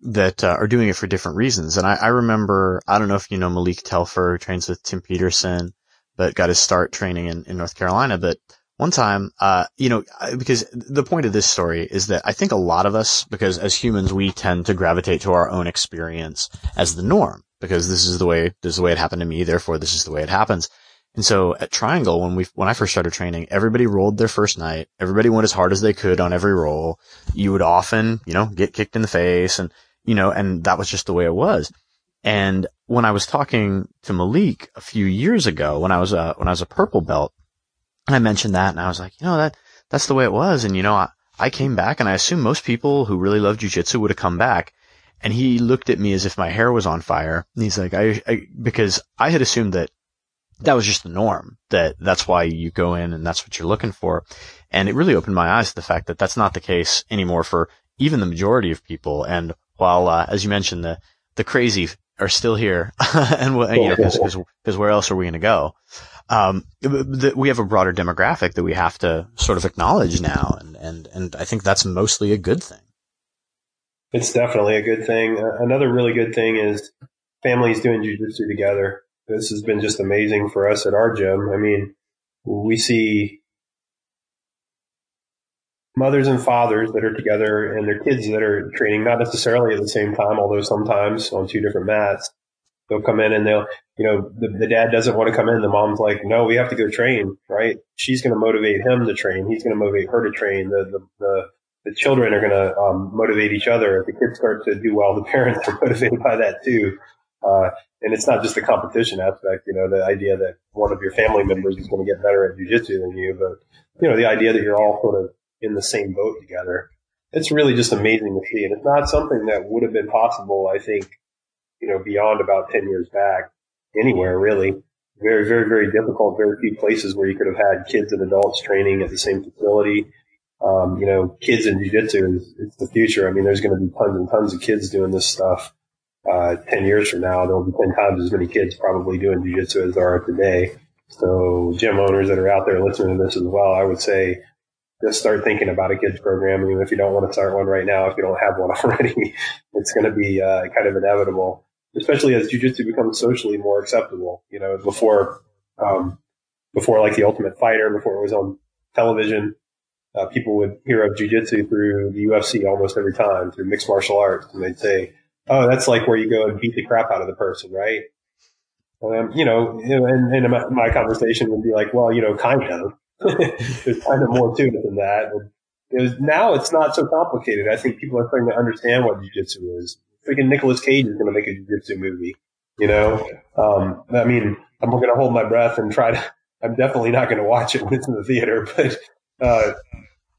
that 0.00 0.44
uh, 0.44 0.56
are 0.58 0.68
doing 0.68 0.88
it 0.88 0.96
for 0.96 1.06
different 1.06 1.38
reasons. 1.38 1.78
And 1.78 1.86
I, 1.86 1.94
I 1.94 2.08
remember, 2.08 2.82
I 2.86 2.98
don't 2.98 3.08
know 3.08 3.14
if 3.14 3.30
you 3.30 3.38
know 3.38 3.48
Malik 3.48 3.82
Telfer, 3.82 4.36
trains 4.38 4.68
with 4.68 4.82
Tim 4.82 5.00
Peterson, 5.00 5.72
but 6.16 6.34
got 6.34 6.50
his 6.50 6.58
start 6.58 6.92
training 6.92 7.26
in, 7.26 7.44
in 7.46 7.56
North 7.56 7.74
Carolina. 7.74 8.18
But 8.18 8.36
one 8.76 8.90
time, 8.90 9.30
uh, 9.40 9.64
you 9.76 9.88
know, 9.88 10.04
because 10.36 10.66
the 10.72 11.02
point 11.02 11.26
of 11.26 11.32
this 11.32 11.46
story 11.46 11.86
is 11.90 12.08
that 12.08 12.22
I 12.24 12.32
think 12.32 12.52
a 12.52 12.56
lot 12.56 12.86
of 12.86 12.94
us, 12.94 13.24
because 13.24 13.58
as 13.58 13.74
humans, 13.74 14.12
we 14.12 14.32
tend 14.32 14.66
to 14.66 14.74
gravitate 14.74 15.22
to 15.22 15.32
our 15.32 15.50
own 15.50 15.66
experience 15.66 16.50
as 16.76 16.94
the 16.94 17.02
norm, 17.02 17.42
because 17.60 17.88
this 17.88 18.04
is 18.06 18.18
the 18.18 18.26
way, 18.26 18.52
this 18.62 18.70
is 18.70 18.76
the 18.76 18.82
way 18.82 18.92
it 18.92 18.98
happened 18.98 19.20
to 19.20 19.26
me. 19.26 19.44
Therefore, 19.44 19.78
this 19.78 19.94
is 19.94 20.04
the 20.04 20.12
way 20.12 20.22
it 20.22 20.28
happens. 20.28 20.68
And 21.14 21.24
so 21.24 21.56
at 21.56 21.70
Triangle, 21.70 22.20
when 22.20 22.36
we, 22.36 22.44
when 22.54 22.68
I 22.68 22.74
first 22.74 22.92
started 22.92 23.14
training, 23.14 23.48
everybody 23.50 23.86
rolled 23.86 24.18
their 24.18 24.28
first 24.28 24.58
night. 24.58 24.88
Everybody 25.00 25.30
went 25.30 25.44
as 25.44 25.52
hard 25.52 25.72
as 25.72 25.80
they 25.80 25.94
could 25.94 26.20
on 26.20 26.34
every 26.34 26.52
roll. 26.52 27.00
You 27.32 27.52
would 27.52 27.62
often, 27.62 28.20
you 28.26 28.34
know, 28.34 28.46
get 28.46 28.74
kicked 28.74 28.94
in 28.94 29.02
the 29.02 29.08
face 29.08 29.58
and, 29.58 29.72
you 30.04 30.14
know, 30.14 30.30
and 30.30 30.64
that 30.64 30.76
was 30.76 30.90
just 30.90 31.06
the 31.06 31.14
way 31.14 31.24
it 31.24 31.34
was. 31.34 31.72
And 32.22 32.66
when 32.84 33.06
I 33.06 33.12
was 33.12 33.24
talking 33.24 33.88
to 34.02 34.12
Malik 34.12 34.70
a 34.74 34.80
few 34.82 35.06
years 35.06 35.46
ago, 35.46 35.78
when 35.78 35.92
I 35.92 36.00
was 36.00 36.12
a, 36.12 36.34
when 36.36 36.48
I 36.48 36.50
was 36.50 36.60
a 36.60 36.66
purple 36.66 37.00
belt, 37.00 37.32
I 38.14 38.18
mentioned 38.18 38.54
that 38.54 38.70
and 38.70 38.80
I 38.80 38.88
was 38.88 39.00
like, 39.00 39.12
you 39.20 39.26
know, 39.26 39.36
that, 39.36 39.56
that's 39.90 40.06
the 40.06 40.14
way 40.14 40.24
it 40.24 40.32
was. 40.32 40.64
And, 40.64 40.76
you 40.76 40.82
know, 40.82 40.94
I, 40.94 41.08
I 41.38 41.50
came 41.50 41.76
back 41.76 42.00
and 42.00 42.08
I 42.08 42.14
assume 42.14 42.40
most 42.40 42.64
people 42.64 43.04
who 43.04 43.18
really 43.18 43.40
love 43.40 43.58
jujitsu 43.58 43.96
would 43.96 44.10
have 44.10 44.16
come 44.16 44.38
back. 44.38 44.72
And 45.22 45.32
he 45.32 45.58
looked 45.58 45.90
at 45.90 45.98
me 45.98 46.12
as 46.12 46.26
if 46.26 46.38
my 46.38 46.50
hair 46.50 46.70
was 46.70 46.86
on 46.86 47.00
fire. 47.00 47.46
And 47.54 47.64
he's 47.64 47.78
like, 47.78 47.94
I, 47.94 48.22
I, 48.26 48.46
because 48.60 49.00
I 49.18 49.30
had 49.30 49.42
assumed 49.42 49.72
that 49.72 49.90
that 50.60 50.74
was 50.74 50.86
just 50.86 51.02
the 51.02 51.08
norm, 51.08 51.58
that 51.70 51.96
that's 51.98 52.28
why 52.28 52.44
you 52.44 52.70
go 52.70 52.94
in 52.94 53.12
and 53.12 53.26
that's 53.26 53.44
what 53.44 53.58
you're 53.58 53.68
looking 53.68 53.92
for. 53.92 54.24
And 54.70 54.88
it 54.88 54.94
really 54.94 55.14
opened 55.14 55.34
my 55.34 55.48
eyes 55.48 55.70
to 55.70 55.74
the 55.74 55.82
fact 55.82 56.06
that 56.06 56.18
that's 56.18 56.36
not 56.36 56.54
the 56.54 56.60
case 56.60 57.04
anymore 57.10 57.44
for 57.44 57.68
even 57.98 58.20
the 58.20 58.26
majority 58.26 58.70
of 58.70 58.84
people. 58.84 59.24
And 59.24 59.54
while, 59.76 60.08
uh, 60.08 60.26
as 60.28 60.44
you 60.44 60.50
mentioned, 60.50 60.84
the, 60.84 60.98
the 61.36 61.44
crazy 61.44 61.88
are 62.18 62.28
still 62.28 62.56
here 62.56 62.92
and, 63.14 63.54
you 63.56 63.88
know, 63.88 63.96
cause, 63.96 64.18
cause, 64.18 64.36
cause 64.64 64.76
where 64.76 64.90
else 64.90 65.10
are 65.10 65.16
we 65.16 65.24
going 65.24 65.34
to 65.34 65.38
go? 65.38 65.74
Um, 66.28 66.64
the, 66.80 67.32
we 67.36 67.48
have 67.48 67.58
a 67.58 67.64
broader 67.64 67.92
demographic 67.92 68.54
that 68.54 68.64
we 68.64 68.74
have 68.74 68.98
to 68.98 69.28
sort 69.36 69.58
of 69.58 69.64
acknowledge 69.64 70.20
now. 70.20 70.56
And, 70.60 70.76
and, 70.76 71.08
and 71.12 71.36
I 71.36 71.44
think 71.44 71.62
that's 71.62 71.84
mostly 71.84 72.32
a 72.32 72.38
good 72.38 72.62
thing. 72.62 72.80
It's 74.12 74.32
definitely 74.32 74.76
a 74.76 74.82
good 74.82 75.06
thing. 75.06 75.38
Uh, 75.38 75.62
another 75.62 75.92
really 75.92 76.14
good 76.14 76.34
thing 76.34 76.56
is 76.56 76.90
families 77.42 77.80
doing 77.80 78.02
jujitsu 78.02 78.48
together 78.48 79.02
this 79.28 79.50
has 79.50 79.62
been 79.62 79.80
just 79.80 80.00
amazing 80.00 80.50
for 80.50 80.68
us 80.68 80.86
at 80.86 80.94
our 80.94 81.14
gym. 81.14 81.50
I 81.52 81.56
mean, 81.56 81.94
we 82.44 82.76
see 82.76 83.40
mothers 85.96 86.28
and 86.28 86.40
fathers 86.40 86.92
that 86.92 87.04
are 87.04 87.14
together 87.14 87.76
and 87.76 87.88
their 87.88 87.98
kids 87.98 88.28
that 88.28 88.42
are 88.42 88.70
training, 88.76 89.04
not 89.04 89.18
necessarily 89.18 89.74
at 89.74 89.80
the 89.80 89.88
same 89.88 90.14
time, 90.14 90.38
although 90.38 90.62
sometimes 90.62 91.32
on 91.32 91.48
two 91.48 91.60
different 91.60 91.86
mats. 91.86 92.30
They'll 92.88 93.02
come 93.02 93.18
in 93.18 93.32
and 93.32 93.46
they'll, 93.46 93.66
you 93.98 94.04
know, 94.04 94.30
the, 94.38 94.48
the 94.48 94.66
dad 94.66 94.90
doesn't 94.92 95.16
want 95.16 95.30
to 95.30 95.34
come 95.34 95.48
in. 95.48 95.62
The 95.62 95.68
mom's 95.68 95.98
like, 95.98 96.20
no, 96.24 96.44
we 96.44 96.56
have 96.56 96.68
to 96.68 96.76
go 96.76 96.90
train, 96.90 97.36
right? 97.48 97.78
She's 97.94 98.22
going 98.22 98.34
to 98.34 98.38
motivate 98.38 98.82
him 98.82 99.06
to 99.06 99.14
train. 99.14 99.50
He's 99.50 99.62
going 99.62 99.74
to 99.74 99.78
motivate 99.78 100.10
her 100.10 100.24
to 100.24 100.30
train. 100.30 100.68
The, 100.68 100.84
the, 100.84 101.06
the, 101.18 101.46
the 101.86 101.94
children 101.94 102.34
are 102.34 102.40
going 102.40 102.52
to 102.52 102.76
um, 102.76 103.10
motivate 103.14 103.52
each 103.52 103.68
other. 103.68 104.00
If 104.00 104.06
the 104.06 104.12
kids 104.12 104.38
start 104.38 104.64
to 104.66 104.74
do 104.74 104.94
well, 104.94 105.14
the 105.14 105.24
parents 105.24 105.66
are 105.66 105.78
motivated 105.82 106.22
by 106.22 106.36
that 106.36 106.62
too. 106.62 106.98
Uh, 107.42 107.70
and 108.02 108.12
it's 108.12 108.26
not 108.26 108.42
just 108.42 108.54
the 108.54 108.60
competition 108.60 109.20
aspect, 109.20 109.66
you 109.66 109.72
know, 109.72 109.88
the 109.88 110.04
idea 110.04 110.36
that 110.36 110.56
one 110.72 110.92
of 110.92 111.00
your 111.00 111.12
family 111.12 111.44
members 111.44 111.76
is 111.76 111.88
going 111.88 112.04
to 112.04 112.12
get 112.12 112.22
better 112.22 112.44
at 112.44 112.58
jujitsu 112.58 113.00
than 113.00 113.16
you, 113.16 113.34
but 113.38 113.64
you 114.02 114.08
know, 114.08 114.16
the 114.16 114.26
idea 114.26 114.52
that 114.52 114.62
you're 114.62 114.76
all 114.76 115.00
sort 115.00 115.22
of 115.22 115.30
in 115.62 115.74
the 115.74 115.82
same 115.82 116.12
boat 116.12 116.36
together. 116.40 116.90
It's 117.32 117.50
really 117.50 117.74
just 117.74 117.92
amazing 117.92 118.38
to 118.38 118.46
see. 118.52 118.64
And 118.64 118.74
it's 118.74 118.84
not 118.84 119.08
something 119.08 119.46
that 119.46 119.64
would 119.64 119.82
have 119.82 119.92
been 119.92 120.08
possible, 120.08 120.70
I 120.72 120.78
think, 120.78 121.08
you 121.80 121.88
know, 121.88 121.98
beyond 121.98 122.40
about 122.40 122.70
10 122.70 122.88
years 122.88 123.08
back 123.08 123.50
anywhere 124.00 124.38
really. 124.38 124.82
Very, 125.18 125.48
very, 125.48 125.66
very 125.66 125.90
difficult. 125.90 126.36
Very 126.36 126.58
few 126.60 126.76
places 126.76 127.16
where 127.16 127.26
you 127.26 127.38
could 127.38 127.46
have 127.46 127.56
had 127.56 127.86
kids 127.88 128.12
and 128.12 128.20
adults 128.20 128.60
training 128.60 129.00
at 129.02 129.08
the 129.08 129.16
same 129.16 129.42
facility. 129.42 130.12
Um, 130.60 130.98
you 131.00 131.06
know, 131.06 131.38
kids 131.40 131.64
in 131.64 131.82
jiu-jitsu 131.82 132.36
is, 132.36 132.54
it's 132.58 132.76
the 132.76 132.86
future. 132.88 133.26
I 133.26 133.32
mean, 133.32 133.44
there's 133.44 133.62
going 133.62 133.78
to 133.78 133.82
be 133.82 133.90
tons 133.92 134.16
and 134.16 134.28
tons 134.28 134.52
of 134.52 134.60
kids 134.60 134.90
doing 134.90 135.12
this 135.12 135.26
stuff 135.26 135.74
uh, 136.30 136.56
10 136.56 136.84
years 136.84 137.10
from 137.10 137.20
now, 137.20 137.46
there'll 137.46 137.64
be 137.64 137.72
10 137.72 137.94
times 137.94 138.22
as 138.22 138.32
many 138.32 138.46
kids 138.46 138.74
probably 138.74 139.18
doing 139.18 139.44
jiu-jitsu 139.44 139.88
as 139.88 139.94
there 139.94 140.08
are 140.08 140.20
today. 140.20 140.76
So 141.08 141.74
gym 141.76 141.98
owners 141.98 142.28
that 142.28 142.38
are 142.38 142.50
out 142.50 142.66
there 142.66 142.82
listening 142.82 143.18
to 143.18 143.24
this 143.24 143.36
as 143.36 143.42
well, 143.42 143.74
I 143.74 143.84
would 143.84 144.00
say 144.00 144.40
just 145.04 145.20
start 145.20 145.44
thinking 145.44 145.68
about 145.68 145.92
a 145.92 145.98
kids 145.98 146.18
program. 146.20 146.68
Even 146.68 146.82
if 146.82 146.90
you 146.90 146.96
don't 146.96 147.12
want 147.12 147.28
to 147.28 147.32
start 147.32 147.54
one 147.54 147.66
right 147.66 147.86
now, 147.86 148.06
if 148.06 148.16
you 148.16 148.24
don't 148.24 148.40
have 148.40 148.58
one 148.58 148.70
already, 148.84 149.34
it's 149.74 149.92
going 149.92 150.06
to 150.06 150.12
be 150.12 150.42
uh, 150.42 150.62
kind 150.74 150.88
of 150.88 150.96
inevitable, 150.96 151.65
especially 151.96 152.34
as 152.34 152.48
jiu-jitsu 152.48 152.84
becomes 152.84 153.18
socially 153.18 153.56
more 153.56 153.80
acceptable. 153.80 154.44
You 154.50 154.60
know, 154.60 154.78
before, 154.78 155.40
um, 155.78 156.18
before 156.74 157.00
like 157.00 157.16
the 157.16 157.24
ultimate 157.24 157.58
fighter, 157.58 157.90
before 157.90 158.16
it 158.16 158.22
was 158.22 158.32
on 158.32 158.58
television, 158.94 159.54
uh, 160.14 160.26
people 160.26 160.56
would 160.56 160.78
hear 160.86 161.04
of 161.04 161.16
jiu-jitsu 161.16 161.68
through 161.68 162.12
the 162.12 162.24
UFC 162.24 162.64
almost 162.66 162.96
every 162.96 163.12
time, 163.12 163.52
through 163.52 163.66
mixed 163.66 163.88
martial 163.88 164.18
arts. 164.18 164.46
And 164.52 164.62
they'd 164.62 164.78
say, 164.78 165.12
oh, 165.48 165.68
that's 165.68 165.88
like 165.88 166.06
where 166.06 166.16
you 166.16 166.30
go 166.30 166.48
and 166.48 166.60
beat 166.60 166.74
the 166.74 166.84
crap 166.84 167.10
out 167.10 167.20
of 167.20 167.26
the 167.26 167.34
person, 167.34 167.70
right? 167.72 168.02
Um, 169.02 169.30
you 169.34 169.44
know, 169.44 169.78
and, 169.78 170.34
and 170.34 170.50
my, 170.50 170.68
my, 170.70 170.90
conversation 170.90 171.50
would 171.50 171.62
be 171.62 171.72
like, 171.72 171.92
well, 171.92 172.12
you 172.12 172.22
know, 172.22 172.34
kind 172.34 172.62
of. 172.64 172.94
There's 173.20 174.02
kind 174.02 174.22
of 174.22 174.30
more 174.30 174.54
to 174.54 174.62
it 174.62 174.82
than 174.84 174.96
that. 174.96 175.30
It 175.90 176.02
was, 176.02 176.18
now 176.18 176.54
it's 176.54 176.72
not 176.72 176.94
so 176.94 177.06
complicated. 177.06 177.68
I 177.68 177.76
think 177.76 177.98
people 177.98 178.18
are 178.18 178.26
starting 178.28 178.48
to 178.48 178.56
understand 178.56 179.04
what 179.04 179.20
jujitsu 179.20 179.78
is. 179.78 179.98
Freaking 180.26 180.48
Nicolas 180.48 180.80
Cage 180.80 181.06
is 181.06 181.16
going 181.16 181.26
to 181.26 181.32
make 181.32 181.46
a 181.46 181.50
jujitsu 181.50 181.98
movie. 181.98 182.36
You 182.78 182.88
know, 182.88 183.28
um, 183.56 184.02
I 184.10 184.24
mean, 184.24 184.56
I'm 184.82 184.90
going 184.90 185.08
to 185.08 185.14
hold 185.14 185.32
my 185.32 185.44
breath 185.44 185.78
and 185.78 185.90
try 185.90 186.12
to. 186.12 186.24
I'm 186.62 186.74
definitely 186.74 187.10
not 187.10 187.28
going 187.28 187.40
to 187.40 187.48
watch 187.48 187.74
it 187.74 187.82
when 187.82 187.92
it's 187.92 188.08
in 188.08 188.14
the 188.14 188.24
theater, 188.24 188.66
but 188.76 188.96
uh, 189.40 189.72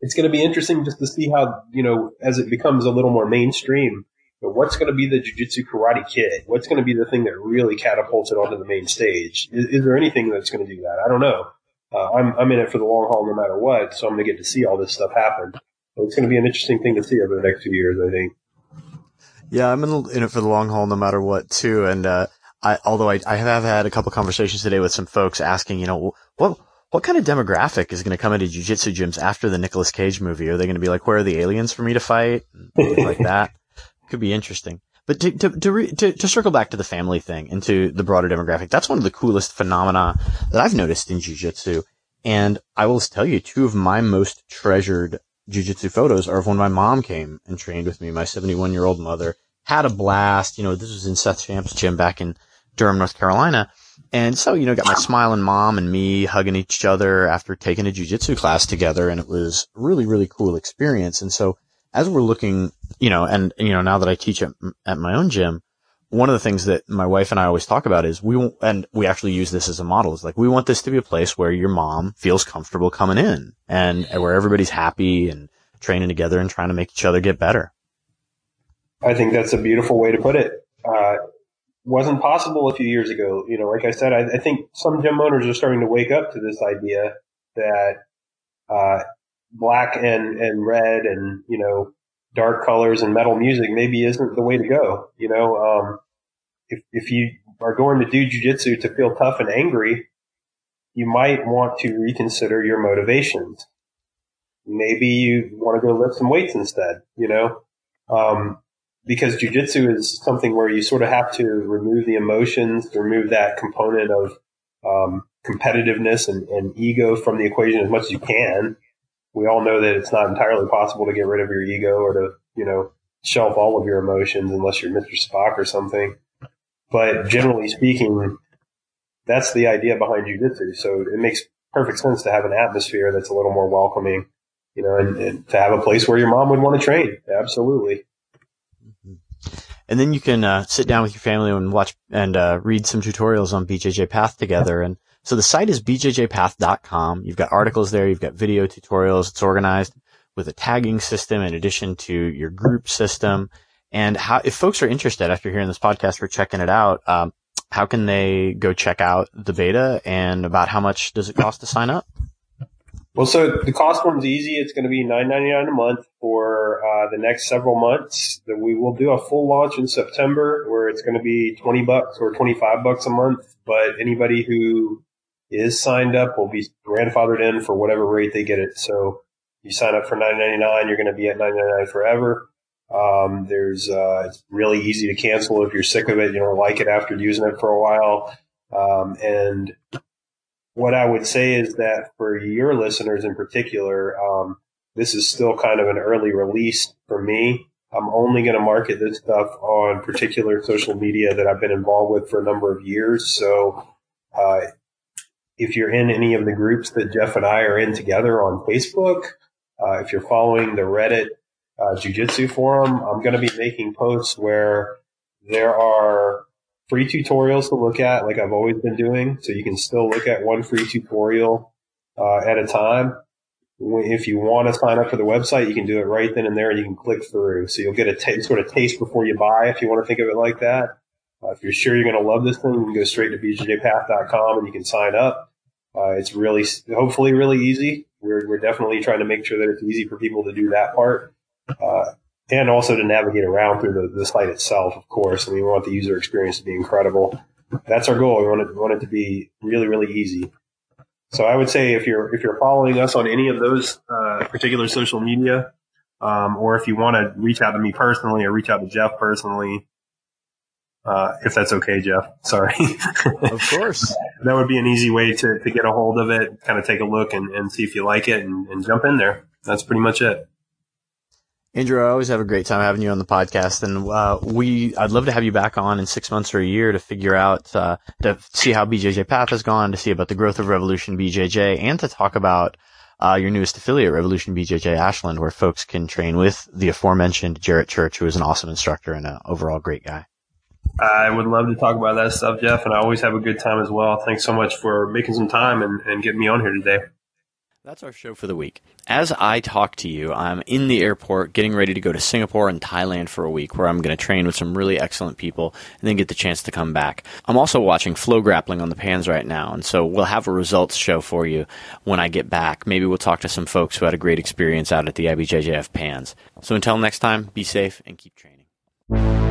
it's 0.02 0.16
going 0.16 0.24
to 0.24 0.32
be 0.32 0.44
interesting 0.44 0.84
just 0.84 0.98
to 1.00 1.08
see 1.08 1.30
how 1.30 1.62
you 1.72 1.84
know 1.84 2.12
as 2.22 2.40
it 2.40 2.50
becomes 2.50 2.86
a 2.86 2.92
little 2.92 3.12
more 3.12 3.28
mainstream 3.28 4.06
but 4.42 4.52
what's 4.52 4.78
going 4.78 4.88
to 4.88 4.94
be 4.94 5.08
the 5.08 5.20
Jiu-Jitsu 5.20 5.66
Karate 5.66 6.08
Kid? 6.08 6.44
What's 6.46 6.68
going 6.68 6.78
to 6.78 6.84
be 6.84 6.94
the 6.94 7.06
thing 7.06 7.24
that 7.24 7.38
really 7.40 7.76
catapults 7.76 8.32
it 8.32 8.36
onto 8.36 8.58
the 8.58 8.66
main 8.66 8.88
stage? 8.88 9.50
Is, 9.52 9.66
is 9.66 9.84
there 9.84 9.98
anything 9.98 10.30
that's 10.30 10.50
going 10.50 10.66
to 10.66 10.76
do 10.76 10.82
that? 10.82 11.02
I 11.04 11.08
don't 11.08 11.22
know. 11.22 11.48
Uh, 11.92 12.12
I'm, 12.12 12.38
I'm 12.38 12.52
in 12.52 12.60
it 12.60 12.72
for 12.72 12.78
the 12.78 12.84
long 12.84 13.08
haul 13.10 13.26
no 13.26 13.34
matter 13.34 13.58
what, 13.58 13.94
so 13.94 14.08
I'm 14.08 14.14
going 14.14 14.26
to 14.26 14.32
get 14.32 14.38
to 14.38 14.44
see 14.44 14.66
all 14.66 14.78
this 14.78 14.94
stuff 14.94 15.12
happen. 15.16 15.54
So 15.96 16.04
it's 16.04 16.16
going 16.16 16.28
to 16.28 16.30
be 16.30 16.38
an 16.38 16.46
interesting 16.46 16.80
thing 16.80 16.96
to 16.96 17.04
see 17.04 17.20
over 17.22 17.36
the 17.36 17.42
next 17.42 17.64
few 17.64 17.72
years, 17.72 17.98
I 18.06 18.12
think. 18.12 18.34
Yeah, 19.50 19.72
I'm 19.72 19.84
in, 19.84 20.10
in 20.12 20.24
it 20.24 20.32
for 20.32 20.42
the 20.42 20.48
long 20.48 20.70
haul 20.70 20.88
no 20.88 20.96
matter 20.96 21.22
what, 21.22 21.50
too. 21.50 21.86
And, 21.86 22.06
uh, 22.06 22.28
I, 22.62 22.80
although 22.86 23.10
I, 23.10 23.20
I 23.26 23.36
have 23.38 23.64
had 23.64 23.86
a 23.86 23.92
couple 23.92 24.12
conversations 24.12 24.64
today 24.64 24.80
with 24.80 24.92
some 24.92 25.06
folks 25.06 25.40
asking, 25.40 25.80
you 25.80 25.88
know, 25.88 26.14
what, 26.38 26.60
what 26.90 27.04
kind 27.04 27.18
of 27.18 27.26
demographic 27.26 27.92
is 27.92 28.04
going 28.04 28.16
to 28.16 28.22
come 28.22 28.34
into 28.34 28.46
jujitsu 28.46 28.94
gyms 28.94 29.22
after 29.22 29.50
the 29.50 29.58
Nicolas 29.58 29.92
Cage 29.92 30.22
movie? 30.22 30.50
Are 30.50 30.58
they 30.58 30.66
going 30.66 30.76
to 30.76 30.82
be 30.82 30.90
like, 30.90 31.06
where 31.06 31.18
are 31.18 31.24
the 31.24 31.40
aliens 31.40 31.74
for 31.74 31.84
me 31.84 31.94
to 31.94 32.00
fight? 32.00 32.44
Like 32.78 33.20
that. 33.20 33.52
Could 34.10 34.20
be 34.20 34.34
interesting. 34.34 34.82
But 35.06 35.20
to 35.22 35.32
to 35.32 35.50
to, 35.50 35.72
re, 35.72 35.92
to 35.92 36.12
to 36.12 36.28
circle 36.28 36.52
back 36.52 36.72
to 36.72 36.78
the 36.78 36.84
family 36.84 37.20
thing 37.20 37.50
and 37.50 37.64
to 37.64 37.92
the 37.92 38.04
broader 38.04 38.28
demographic, 38.30 38.70
that's 38.70 38.90
one 38.90 38.98
of 38.98 39.04
the 39.04 39.12
coolest 39.12 39.54
phenomena 39.54 40.20
that 40.52 40.62
I've 40.62 40.76
noticed 40.76 41.10
in 41.10 41.20
jujitsu. 41.20 41.84
And 42.26 42.60
I 42.76 42.88
will 42.88 43.00
tell 43.00 43.26
you, 43.26 43.40
two 43.40 43.66
of 43.66 43.74
my 43.74 44.02
most 44.02 44.48
treasured 44.50 45.20
jujitsu 45.50 45.92
photos 45.92 46.28
are 46.28 46.40
of 46.40 46.48
when 46.48 46.58
my 46.58 46.68
mom 46.68 47.02
came 47.02 47.40
and 47.46 47.58
trained 47.58 47.88
with 47.88 48.02
me. 48.02 48.12
My 48.12 48.26
71 48.26 48.74
year 48.74 48.86
old 48.86 49.00
mother 49.00 49.36
had 49.64 49.86
a 49.86 49.90
blast. 49.90 50.58
You 50.58 50.64
know, 50.64 50.76
this 50.76 50.94
was 50.94 51.06
in 51.06 51.16
Seth 51.16 51.42
Champ's 51.42 51.74
gym 51.74 51.98
back 51.98 52.22
in 52.22 52.36
Durham, 52.76 52.98
North 52.98 53.18
Carolina. 53.18 53.72
And 54.14 54.38
so, 54.38 54.54
you 54.54 54.66
know, 54.66 54.76
got 54.76 54.86
my 54.86 54.94
smiling 54.94 55.42
mom 55.42 55.78
and 55.78 55.92
me 55.92 56.26
hugging 56.26 56.56
each 56.56 56.86
other 56.86 57.28
after 57.28 57.56
taking 57.56 57.88
a 57.88 57.92
jujitsu 57.92 58.38
class 58.38 58.66
together. 58.66 59.10
And 59.10 59.20
it 59.20 59.28
was 59.28 59.68
really, 59.76 60.06
really 60.06 60.28
cool 60.28 60.56
experience. 60.56 61.22
And 61.22 61.34
so 61.34 61.58
as 61.94 62.08
we're 62.08 62.22
looking, 62.22 62.72
you 63.00 63.10
know, 63.10 63.26
and, 63.26 63.54
you 63.58 63.70
know, 63.70 63.82
now 63.82 63.98
that 63.98 64.10
I 64.10 64.16
teach 64.16 64.42
at, 64.42 64.52
at 64.86 64.98
my 64.98 65.16
own 65.16 65.30
gym, 65.30 65.62
one 66.10 66.30
of 66.30 66.34
the 66.34 66.40
things 66.40 66.66
that 66.66 66.88
my 66.88 67.06
wife 67.06 67.32
and 67.32 67.40
I 67.40 67.46
always 67.46 67.66
talk 67.66 67.86
about 67.86 68.06
is 68.06 68.24
we, 68.24 68.52
and 68.62 68.86
we 68.94 69.06
actually 69.06 69.34
use 69.34 69.52
this 69.52 69.68
as 69.68 69.80
a 69.80 69.84
model 69.84 70.14
is 70.14 70.24
like, 70.24 70.38
we 70.38 70.48
want 70.48 70.66
this 70.66 70.82
to 70.84 70.92
be 70.92 70.98
a 70.98 71.02
place 71.02 71.38
where 71.38 71.52
your 71.52 71.70
mom 71.70 72.14
feels 72.18 72.44
comfortable 72.44 72.90
coming 72.90 73.18
in 73.18 73.54
and, 73.68 74.06
where 74.06 74.34
everybody's 74.34 74.70
happy 74.70 75.30
and 75.30 75.50
training 75.80 76.08
together 76.08 76.40
and 76.40 76.50
trying 76.50 76.70
to 76.70 76.74
make 76.74 76.92
each 76.92 77.06
other 77.06 77.20
get 77.20 77.38
better. 77.38 77.74
I 79.04 79.14
think 79.14 79.34
that's 79.34 79.54
a 79.54 79.62
beautiful 79.62 80.00
way 80.00 80.12
to 80.12 80.18
put 80.18 80.36
it. 80.36 80.52
Uh, 80.84 81.16
wasn't 81.84 82.22
possible 82.22 82.70
a 82.70 82.76
few 82.76 82.88
years 82.88 83.10
ago. 83.10 83.46
You 83.48 83.58
know, 83.58 83.70
like 83.70 83.86
I 83.86 83.92
said, 83.92 84.14
I, 84.14 84.36
I, 84.36 84.38
think 84.40 84.70
some 84.74 85.02
gym 85.02 85.22
owners 85.22 85.46
are 85.46 85.54
starting 85.54 85.82
to 85.82 85.88
wake 85.88 86.12
up 86.12 86.34
to 86.34 86.40
this 86.40 86.62
idea 86.62 87.14
that 87.56 87.96
uh, 88.70 89.04
black 89.52 89.96
and 89.96 90.40
and 90.40 90.66
red 90.66 91.06
and 91.06 91.44
you 91.48 91.58
know 91.58 91.92
dark 92.36 92.66
colors 92.66 93.02
and 93.02 93.14
metal 93.14 93.36
music 93.36 93.70
maybe 93.72 94.04
isn't 94.06 94.36
the 94.36 94.42
way 94.42 94.58
to 94.58 94.68
go. 94.68 95.10
You 95.18 95.30
know, 95.30 95.58
um, 95.58 96.00
if 96.70 96.80
if 96.92 97.12
you 97.12 97.32
are 97.62 97.76
going 97.76 98.00
to 98.00 98.10
do 98.10 98.30
jujitsu 98.30 98.80
to 98.82 98.94
feel 98.94 99.16
tough 99.16 99.40
and 99.40 99.50
angry, 99.50 100.08
you 100.94 101.06
might 101.06 101.46
want 101.46 101.80
to 101.80 101.98
reconsider 101.98 102.64
your 102.64 102.80
motivations. 102.80 103.66
Maybe 104.66 105.08
you 105.08 105.50
want 105.54 105.82
to 105.82 105.88
go 105.88 105.94
lift 105.94 106.16
some 106.16 106.30
weights 106.30 106.56
instead. 106.56 107.02
You 107.16 107.28
know. 107.28 107.62
Um, 108.10 108.60
because 109.08 109.38
jujitsu 109.38 109.96
is 109.96 110.22
something 110.22 110.56
where 110.56 110.70
you 110.70 110.82
sort 110.82 111.02
of 111.02 111.10
have 111.10 111.32
to 111.34 111.46
remove 111.46 112.06
the 112.06 112.16
emotions, 112.16 112.88
remove 112.94 113.30
that 113.30 113.58
component 113.58 114.12
of 114.12 114.38
um, 114.86 115.24
competitiveness 115.46 116.28
and, 116.28 116.48
and, 116.50 116.78
ego 116.78 117.16
from 117.16 117.38
the 117.38 117.46
equation 117.46 117.80
as 117.80 117.90
much 117.90 118.04
as 118.04 118.12
you 118.12 118.20
can. 118.20 118.76
We 119.38 119.48
all 119.48 119.64
know 119.64 119.82
that 119.82 119.96
it's 119.96 120.12
not 120.12 120.30
entirely 120.30 120.68
possible 120.68 121.06
to 121.06 121.14
get 121.14 121.28
rid 121.28 121.42
of 121.42 121.50
your 121.50 121.62
ego 121.62 121.98
or 121.98 122.14
to, 122.14 122.30
you 122.56 122.66
know, 122.66 122.92
shelf 123.24 123.58
all 123.58 123.80
of 123.80 123.86
your 123.86 124.00
emotions 124.00 124.52
unless 124.52 124.82
you're 124.82 124.92
Mr. 124.92 125.14
Spock 125.14 125.58
or 125.58 125.66
something. 125.66 126.16
But 126.92 127.28
generally 127.28 127.68
speaking, 127.68 128.38
that's 129.26 129.54
the 129.54 129.68
idea 129.68 129.98
behind 129.98 130.26
jujitsu. 130.26 130.76
So 130.76 131.02
it 131.02 131.20
makes 131.20 131.42
perfect 131.74 132.00
sense 132.00 132.24
to 132.24 132.32
have 132.32 132.46
an 132.46 132.54
atmosphere 132.54 133.12
that's 133.12 133.30
a 133.30 133.34
little 133.34 133.54
more 133.54 133.70
welcoming, 133.70 134.26
you 134.76 134.84
know, 134.84 134.96
and, 134.96 135.18
and 135.18 135.48
to 135.50 135.58
have 135.58 135.74
a 135.74 135.82
place 135.82 136.08
where 136.08 136.18
your 136.18 136.30
mom 136.30 136.50
would 136.50 136.60
want 136.60 136.80
to 136.80 136.84
train. 136.84 137.18
Absolutely 137.30 138.06
and 139.88 140.00
then 140.00 140.14
you 140.14 140.20
can 140.20 140.44
uh, 140.44 140.64
sit 140.66 140.88
down 140.88 141.04
with 141.04 141.14
your 141.14 141.22
family 141.22 141.52
and 141.52 141.72
watch 141.72 141.96
and 142.12 142.36
uh, 142.36 142.60
read 142.64 142.86
some 142.86 143.02
tutorials 143.02 143.54
on 143.54 143.66
BJJ 143.66 144.10
Path 144.10 144.38
together. 144.38 144.82
And 144.82 144.98
so 145.28 145.36
the 145.36 145.44
site 145.44 145.70
is 145.70 145.84
bjjpath.com. 145.84 147.24
You've 147.26 147.36
got 147.36 147.52
articles 147.52 147.92
there. 147.92 148.08
You've 148.08 148.22
got 148.22 148.36
video 148.36 148.66
tutorials. 148.66 149.30
It's 149.30 149.44
organized 149.44 149.94
with 150.38 150.48
a 150.48 150.54
tagging 150.54 151.02
system 151.02 151.42
in 151.42 151.54
addition 151.54 151.98
to 151.98 152.14
your 152.14 152.50
group 152.50 152.88
system. 152.88 153.50
And 153.92 154.16
how, 154.16 154.40
if 154.46 154.56
folks 154.56 154.82
are 154.82 154.88
interested 154.88 155.30
after 155.30 155.52
hearing 155.52 155.68
this 155.68 155.80
podcast 155.80 156.22
or 156.22 156.30
checking 156.30 156.62
it 156.62 156.70
out, 156.70 157.02
um, 157.08 157.34
how 157.70 157.86
can 157.86 158.06
they 158.06 158.54
go 158.58 158.72
check 158.72 159.02
out 159.02 159.28
the 159.34 159.52
beta 159.52 160.02
and 160.06 160.46
about 160.46 160.70
how 160.70 160.80
much 160.80 161.12
does 161.12 161.28
it 161.28 161.36
cost 161.36 161.60
to 161.60 161.66
sign 161.66 161.90
up? 161.90 162.08
Well, 163.14 163.26
so 163.26 163.58
the 163.66 163.74
cost 163.74 164.06
one's 164.06 164.24
easy. 164.24 164.54
It's 164.54 164.72
going 164.72 164.84
to 164.84 164.90
be 164.90 165.04
nine 165.04 165.28
ninety 165.28 165.52
nine 165.52 165.68
a 165.68 165.72
month 165.72 166.06
for 166.22 166.80
uh, 166.86 167.10
the 167.12 167.18
next 167.18 167.50
several 167.50 167.76
months. 167.76 168.42
We 168.48 168.76
will 168.76 168.96
do 168.96 169.10
a 169.10 169.18
full 169.18 169.50
launch 169.50 169.78
in 169.78 169.90
September, 169.90 170.68
where 170.70 170.88
it's 170.88 171.02
going 171.02 171.18
to 171.18 171.24
be 171.24 171.58
twenty 171.60 171.84
bucks 171.84 172.20
or 172.22 172.32
twenty 172.32 172.54
five 172.54 172.82
bucks 172.82 173.08
a 173.08 173.10
month. 173.10 173.56
But 173.66 174.00
anybody 174.00 174.44
who 174.44 175.04
is 175.50 175.82
signed 175.82 176.16
up 176.16 176.38
will 176.38 176.50
be 176.50 176.68
grandfathered 176.86 177.42
in 177.42 177.62
for 177.62 177.76
whatever 177.76 178.06
rate 178.06 178.34
they 178.34 178.44
get 178.44 178.60
it. 178.60 178.78
So 178.78 179.22
you 179.64 179.72
sign 179.72 179.96
up 179.96 180.08
for 180.08 180.16
nine 180.16 180.38
ninety 180.38 180.58
nine, 180.58 180.88
you're 180.88 180.98
going 180.98 181.08
to 181.08 181.14
be 181.14 181.30
at 181.30 181.38
nine 181.38 181.56
ninety 181.56 181.72
nine 181.78 181.88
forever. 181.88 182.50
Um, 182.94 183.48
there's 183.48 183.90
uh, 183.90 184.24
it's 184.28 184.44
really 184.50 184.80
easy 184.80 185.08
to 185.08 185.16
cancel 185.16 185.66
if 185.66 185.74
you're 185.74 185.84
sick 185.84 186.08
of 186.08 186.20
it, 186.20 186.34
you 186.34 186.40
don't 186.40 186.58
like 186.58 186.80
it 186.80 186.88
after 186.88 187.16
using 187.16 187.46
it 187.46 187.60
for 187.60 187.70
a 187.70 187.82
while. 187.82 188.38
Um, 188.76 189.18
and 189.22 189.76
what 190.74 190.94
I 190.94 191.06
would 191.06 191.26
say 191.26 191.56
is 191.56 191.76
that 191.76 192.12
for 192.18 192.38
your 192.38 192.76
listeners 192.76 193.24
in 193.24 193.36
particular, 193.36 194.18
um, 194.20 194.58
this 194.96 195.16
is 195.16 195.28
still 195.28 195.58
kind 195.58 195.80
of 195.80 195.88
an 195.88 195.98
early 195.98 196.34
release 196.34 196.94
for 197.08 197.22
me. 197.22 197.68
I'm 197.92 198.10
only 198.10 198.44
going 198.44 198.56
to 198.56 198.62
market 198.62 199.00
this 199.00 199.18
stuff 199.18 199.50
on 199.62 200.04
particular 200.04 200.62
social 200.62 200.96
media 200.96 201.34
that 201.34 201.48
I've 201.48 201.62
been 201.62 201.72
involved 201.72 202.12
with 202.12 202.30
for 202.30 202.42
a 202.42 202.44
number 202.44 202.76
of 202.76 202.86
years. 202.86 203.28
So, 203.28 203.88
uh, 204.38 204.60
if 205.58 205.76
you're 205.76 205.92
in 205.92 206.10
any 206.10 206.34
of 206.34 206.46
the 206.46 206.54
groups 206.54 206.92
that 206.92 207.12
Jeff 207.12 207.36
and 207.36 207.46
I 207.46 207.62
are 207.62 207.78
in 207.78 207.94
together 207.94 208.42
on 208.44 208.66
Facebook, 208.66 209.24
uh, 209.82 210.00
if 210.00 210.12
you're 210.12 210.22
following 210.22 210.76
the 210.76 210.84
Reddit 210.84 211.28
uh, 211.80 212.00
Jiu 212.00 212.14
Jitsu 212.14 212.48
forum, 212.48 213.02
I'm 213.04 213.22
going 213.22 213.34
to 213.34 213.40
be 213.40 213.52
making 213.58 213.94
posts 213.94 214.38
where 214.38 214.98
there 215.48 215.76
are 215.76 216.46
free 216.90 217.08
tutorials 217.08 217.70
to 217.70 217.76
look 217.76 218.00
at, 218.00 218.26
like 218.26 218.40
I've 218.40 218.54
always 218.54 218.78
been 218.78 218.96
doing. 218.96 219.38
So 219.42 219.52
you 219.52 219.64
can 219.64 219.78
still 219.78 220.10
look 220.10 220.28
at 220.28 220.44
one 220.44 220.64
free 220.64 220.88
tutorial 220.88 221.74
uh, 222.18 222.38
at 222.38 222.58
a 222.58 222.66
time. 222.66 223.16
If 223.80 224.28
you 224.28 224.40
want 224.40 224.68
to 224.68 224.74
sign 224.74 224.98
up 224.98 225.12
for 225.12 225.18
the 225.18 225.24
website, 225.24 225.68
you 225.68 225.76
can 225.76 225.86
do 225.86 226.00
it 226.00 226.06
right 226.06 226.34
then 226.34 226.48
and 226.48 226.58
there, 226.58 226.72
and 226.72 226.80
you 226.80 226.86
can 226.86 226.96
click 226.96 227.24
through. 227.30 227.68
So 227.68 227.84
you'll 227.84 227.94
get 227.94 228.08
a 228.08 228.16
t- 228.16 228.42
sort 228.42 228.60
of 228.60 228.72
taste 228.72 228.98
before 228.98 229.26
you 229.26 229.38
buy, 229.38 229.70
if 229.70 229.82
you 229.82 229.88
want 229.88 230.04
to 230.04 230.08
think 230.08 230.20
of 230.20 230.28
it 230.28 230.36
like 230.36 230.60
that. 230.62 230.98
Uh, 231.44 231.50
if 231.52 231.62
you're 231.62 231.72
sure 231.72 231.96
you're 231.96 232.12
going 232.12 232.22
to 232.22 232.28
love 232.28 232.44
this 232.44 232.58
thing, 232.58 232.74
you 232.74 232.86
can 232.86 232.96
go 232.96 233.04
straight 233.04 233.30
to 233.30 233.38
bjjpath.com 233.38 234.58
and 234.58 234.66
you 234.66 234.74
can 234.74 234.84
sign 234.84 235.14
up. 235.14 235.47
Uh, 235.98 236.12
it's 236.12 236.34
really, 236.34 236.66
hopefully, 236.94 237.34
really 237.34 237.58
easy. 237.58 238.06
We're, 238.22 238.48
we're 238.48 238.60
definitely 238.60 239.02
trying 239.02 239.20
to 239.20 239.26
make 239.26 239.46
sure 239.46 239.58
that 239.58 239.72
it's 239.72 239.84
easy 239.84 240.08
for 240.08 240.18
people 240.18 240.44
to 240.44 240.54
do 240.54 240.70
that 240.70 240.96
part. 240.96 241.34
Uh, 241.82 242.14
and 242.50 242.70
also 242.70 242.96
to 242.96 243.04
navigate 243.04 243.44
around 243.44 243.82
through 243.82 243.94
the, 243.94 244.20
the 244.20 244.26
site 244.26 244.50
itself, 244.50 244.94
of 244.96 245.08
course. 245.10 245.48
I 245.48 245.52
mean, 245.52 245.64
we 245.64 245.70
want 245.70 245.86
the 245.86 245.92
user 245.92 246.18
experience 246.18 246.60
to 246.60 246.64
be 246.64 246.74
incredible. 246.74 247.42
That's 247.86 248.08
our 248.08 248.18
goal. 248.18 248.42
We 248.42 248.48
want 248.48 248.62
it, 248.62 248.76
want 248.76 248.94
it 248.94 249.00
to 249.02 249.08
be 249.08 249.52
really, 249.62 249.88
really 249.88 250.14
easy. 250.14 250.52
So 251.32 251.44
I 251.44 251.56
would 251.56 251.70
say 251.70 251.94
if 251.94 252.08
you're 252.08 252.34
if 252.34 252.42
you're 252.42 252.58
following 252.58 253.00
us 253.00 253.16
on 253.16 253.28
any 253.28 253.50
of 253.50 253.60
those 253.60 254.00
uh, 254.10 254.46
particular 254.46 254.88
social 254.88 255.20
media, 255.20 255.74
um, 256.22 256.56
or 256.56 256.78
if 256.78 256.88
you 256.88 256.96
want 256.96 257.16
to 257.16 257.34
reach 257.36 257.62
out 257.62 257.72
to 257.72 257.80
me 257.80 257.92
personally 257.92 258.46
or 258.46 258.52
reach 258.52 258.70
out 258.70 258.80
to 258.80 258.88
Jeff 258.88 259.18
personally, 259.20 259.86
uh, 261.08 261.38
if 261.46 261.56
that's 261.56 261.72
okay, 261.72 262.02
Jeff. 262.02 262.30
Sorry. 262.44 262.74
of 263.42 263.62
course. 263.70 264.14
that 264.44 264.54
would 264.54 264.68
be 264.68 264.78
an 264.78 264.86
easy 264.86 265.10
way 265.10 265.32
to, 265.32 265.60
to 265.60 265.72
get 265.72 265.86
a 265.86 265.92
hold 265.92 266.20
of 266.20 266.30
it, 266.30 266.62
kind 266.64 266.78
of 266.78 266.86
take 266.86 267.00
a 267.00 267.06
look 267.06 267.34
and, 267.34 267.56
and 267.56 267.72
see 267.72 267.84
if 267.84 267.96
you 267.96 268.04
like 268.04 268.28
it 268.28 268.44
and, 268.46 268.68
and 268.68 268.86
jump 268.86 269.06
in 269.06 269.18
there. 269.18 269.48
That's 269.64 269.84
pretty 269.84 270.02
much 270.02 270.22
it. 270.22 270.48
Andrew, 271.74 272.04
I 272.04 272.10
always 272.10 272.30
have 272.30 272.40
a 272.40 272.46
great 272.46 272.66
time 272.66 272.82
having 272.82 273.04
you 273.04 273.12
on 273.12 273.20
the 273.20 273.26
podcast, 273.26 273.84
and 273.84 274.10
uh, 274.10 274.40
we 274.42 274.96
I'd 274.96 275.12
love 275.12 275.26
to 275.26 275.32
have 275.32 275.44
you 275.44 275.52
back 275.52 275.78
on 275.78 276.00
in 276.00 276.08
six 276.08 276.32
months 276.32 276.56
or 276.56 276.60
a 276.60 276.66
year 276.66 276.92
to 276.92 276.98
figure 276.98 277.36
out 277.36 277.76
uh, 277.76 277.98
to 278.24 278.40
see 278.52 278.72
how 278.72 278.86
BJJ 278.86 279.28
Path 279.28 279.50
has 279.50 279.62
gone, 279.62 279.92
to 279.92 279.98
see 279.98 280.10
about 280.10 280.28
the 280.28 280.36
growth 280.36 280.58
of 280.58 280.70
Revolution 280.70 281.18
BJJ, 281.18 281.80
and 281.80 282.00
to 282.00 282.08
talk 282.08 282.36
about 282.36 282.78
uh, 283.20 283.38
your 283.40 283.52
newest 283.52 283.78
affiliate, 283.78 284.12
Revolution 284.12 284.56
BJJ 284.56 284.98
Ashland, 284.98 285.40
where 285.40 285.52
folks 285.52 285.86
can 285.86 286.08
train 286.08 286.36
with 286.38 286.68
the 286.74 286.90
aforementioned 286.90 287.62
Jarrett 287.62 287.90
Church, 287.90 288.18
who 288.18 288.26
is 288.26 288.36
an 288.36 288.42
awesome 288.42 288.72
instructor 288.72 289.14
and 289.14 289.28
an 289.28 289.38
overall 289.46 289.80
great 289.80 290.04
guy. 290.04 290.26
I 291.00 291.30
would 291.30 291.46
love 291.46 291.68
to 291.68 291.76
talk 291.76 291.96
about 291.96 292.16
that 292.16 292.34
stuff, 292.34 292.60
Jeff, 292.60 292.86
and 292.86 292.94
I 292.94 293.00
always 293.00 293.22
have 293.22 293.36
a 293.36 293.40
good 293.40 293.60
time 293.60 293.82
as 293.82 293.90
well. 293.90 294.22
Thanks 294.26 294.44
so 294.44 294.54
much 294.54 294.76
for 294.78 295.08
making 295.08 295.36
some 295.36 295.48
time 295.48 295.84
and, 295.84 296.02
and 296.02 296.24
getting 296.24 296.40
me 296.40 296.48
on 296.48 296.62
here 296.62 296.74
today. 296.74 297.00
That's 297.88 298.04
our 298.04 298.12
show 298.12 298.36
for 298.36 298.48
the 298.48 298.56
week. 298.56 298.82
As 299.08 299.32
I 299.32 299.62
talk 299.62 299.96
to 299.98 300.10
you, 300.10 300.34
I'm 300.34 300.62
in 300.66 300.90
the 300.90 301.02
airport 301.02 301.54
getting 301.54 301.74
ready 301.74 301.94
to 301.94 302.02
go 302.02 302.12
to 302.12 302.20
Singapore 302.20 302.68
and 302.68 302.82
Thailand 302.82 303.30
for 303.30 303.46
a 303.46 303.50
week 303.50 303.78
where 303.78 303.88
I'm 303.88 304.02
going 304.02 304.16
to 304.16 304.22
train 304.22 304.46
with 304.46 304.58
some 304.58 304.78
really 304.78 305.00
excellent 305.00 305.38
people 305.38 305.74
and 306.02 306.10
then 306.10 306.18
get 306.18 306.28
the 306.28 306.36
chance 306.36 306.64
to 306.64 306.72
come 306.72 306.92
back. 306.92 307.24
I'm 307.46 307.56
also 307.56 307.80
watching 307.80 308.14
FloGrappling 308.14 308.82
on 308.82 308.90
the 308.90 308.96
pans 308.96 309.30
right 309.30 309.46
now, 309.46 309.74
and 309.74 309.86
so 309.86 310.06
we'll 310.06 310.26
have 310.26 310.50
a 310.50 310.52
results 310.52 310.98
show 310.98 311.22
for 311.22 311.48
you 311.48 311.66
when 312.04 312.20
I 312.20 312.28
get 312.28 312.50
back. 312.50 312.86
Maybe 312.86 313.06
we'll 313.06 313.18
talk 313.18 313.40
to 313.42 313.48
some 313.48 313.66
folks 313.66 313.96
who 313.96 314.04
had 314.04 314.14
a 314.14 314.18
great 314.18 314.40
experience 314.40 314.92
out 314.92 315.08
at 315.08 315.16
the 315.16 315.28
IBJJF 315.28 315.94
pans. 315.94 316.36
So 316.62 316.76
until 316.76 316.98
next 316.98 317.20
time, 317.20 317.52
be 317.54 317.64
safe 317.64 318.02
and 318.06 318.18
keep 318.18 318.36
training. 318.36 319.47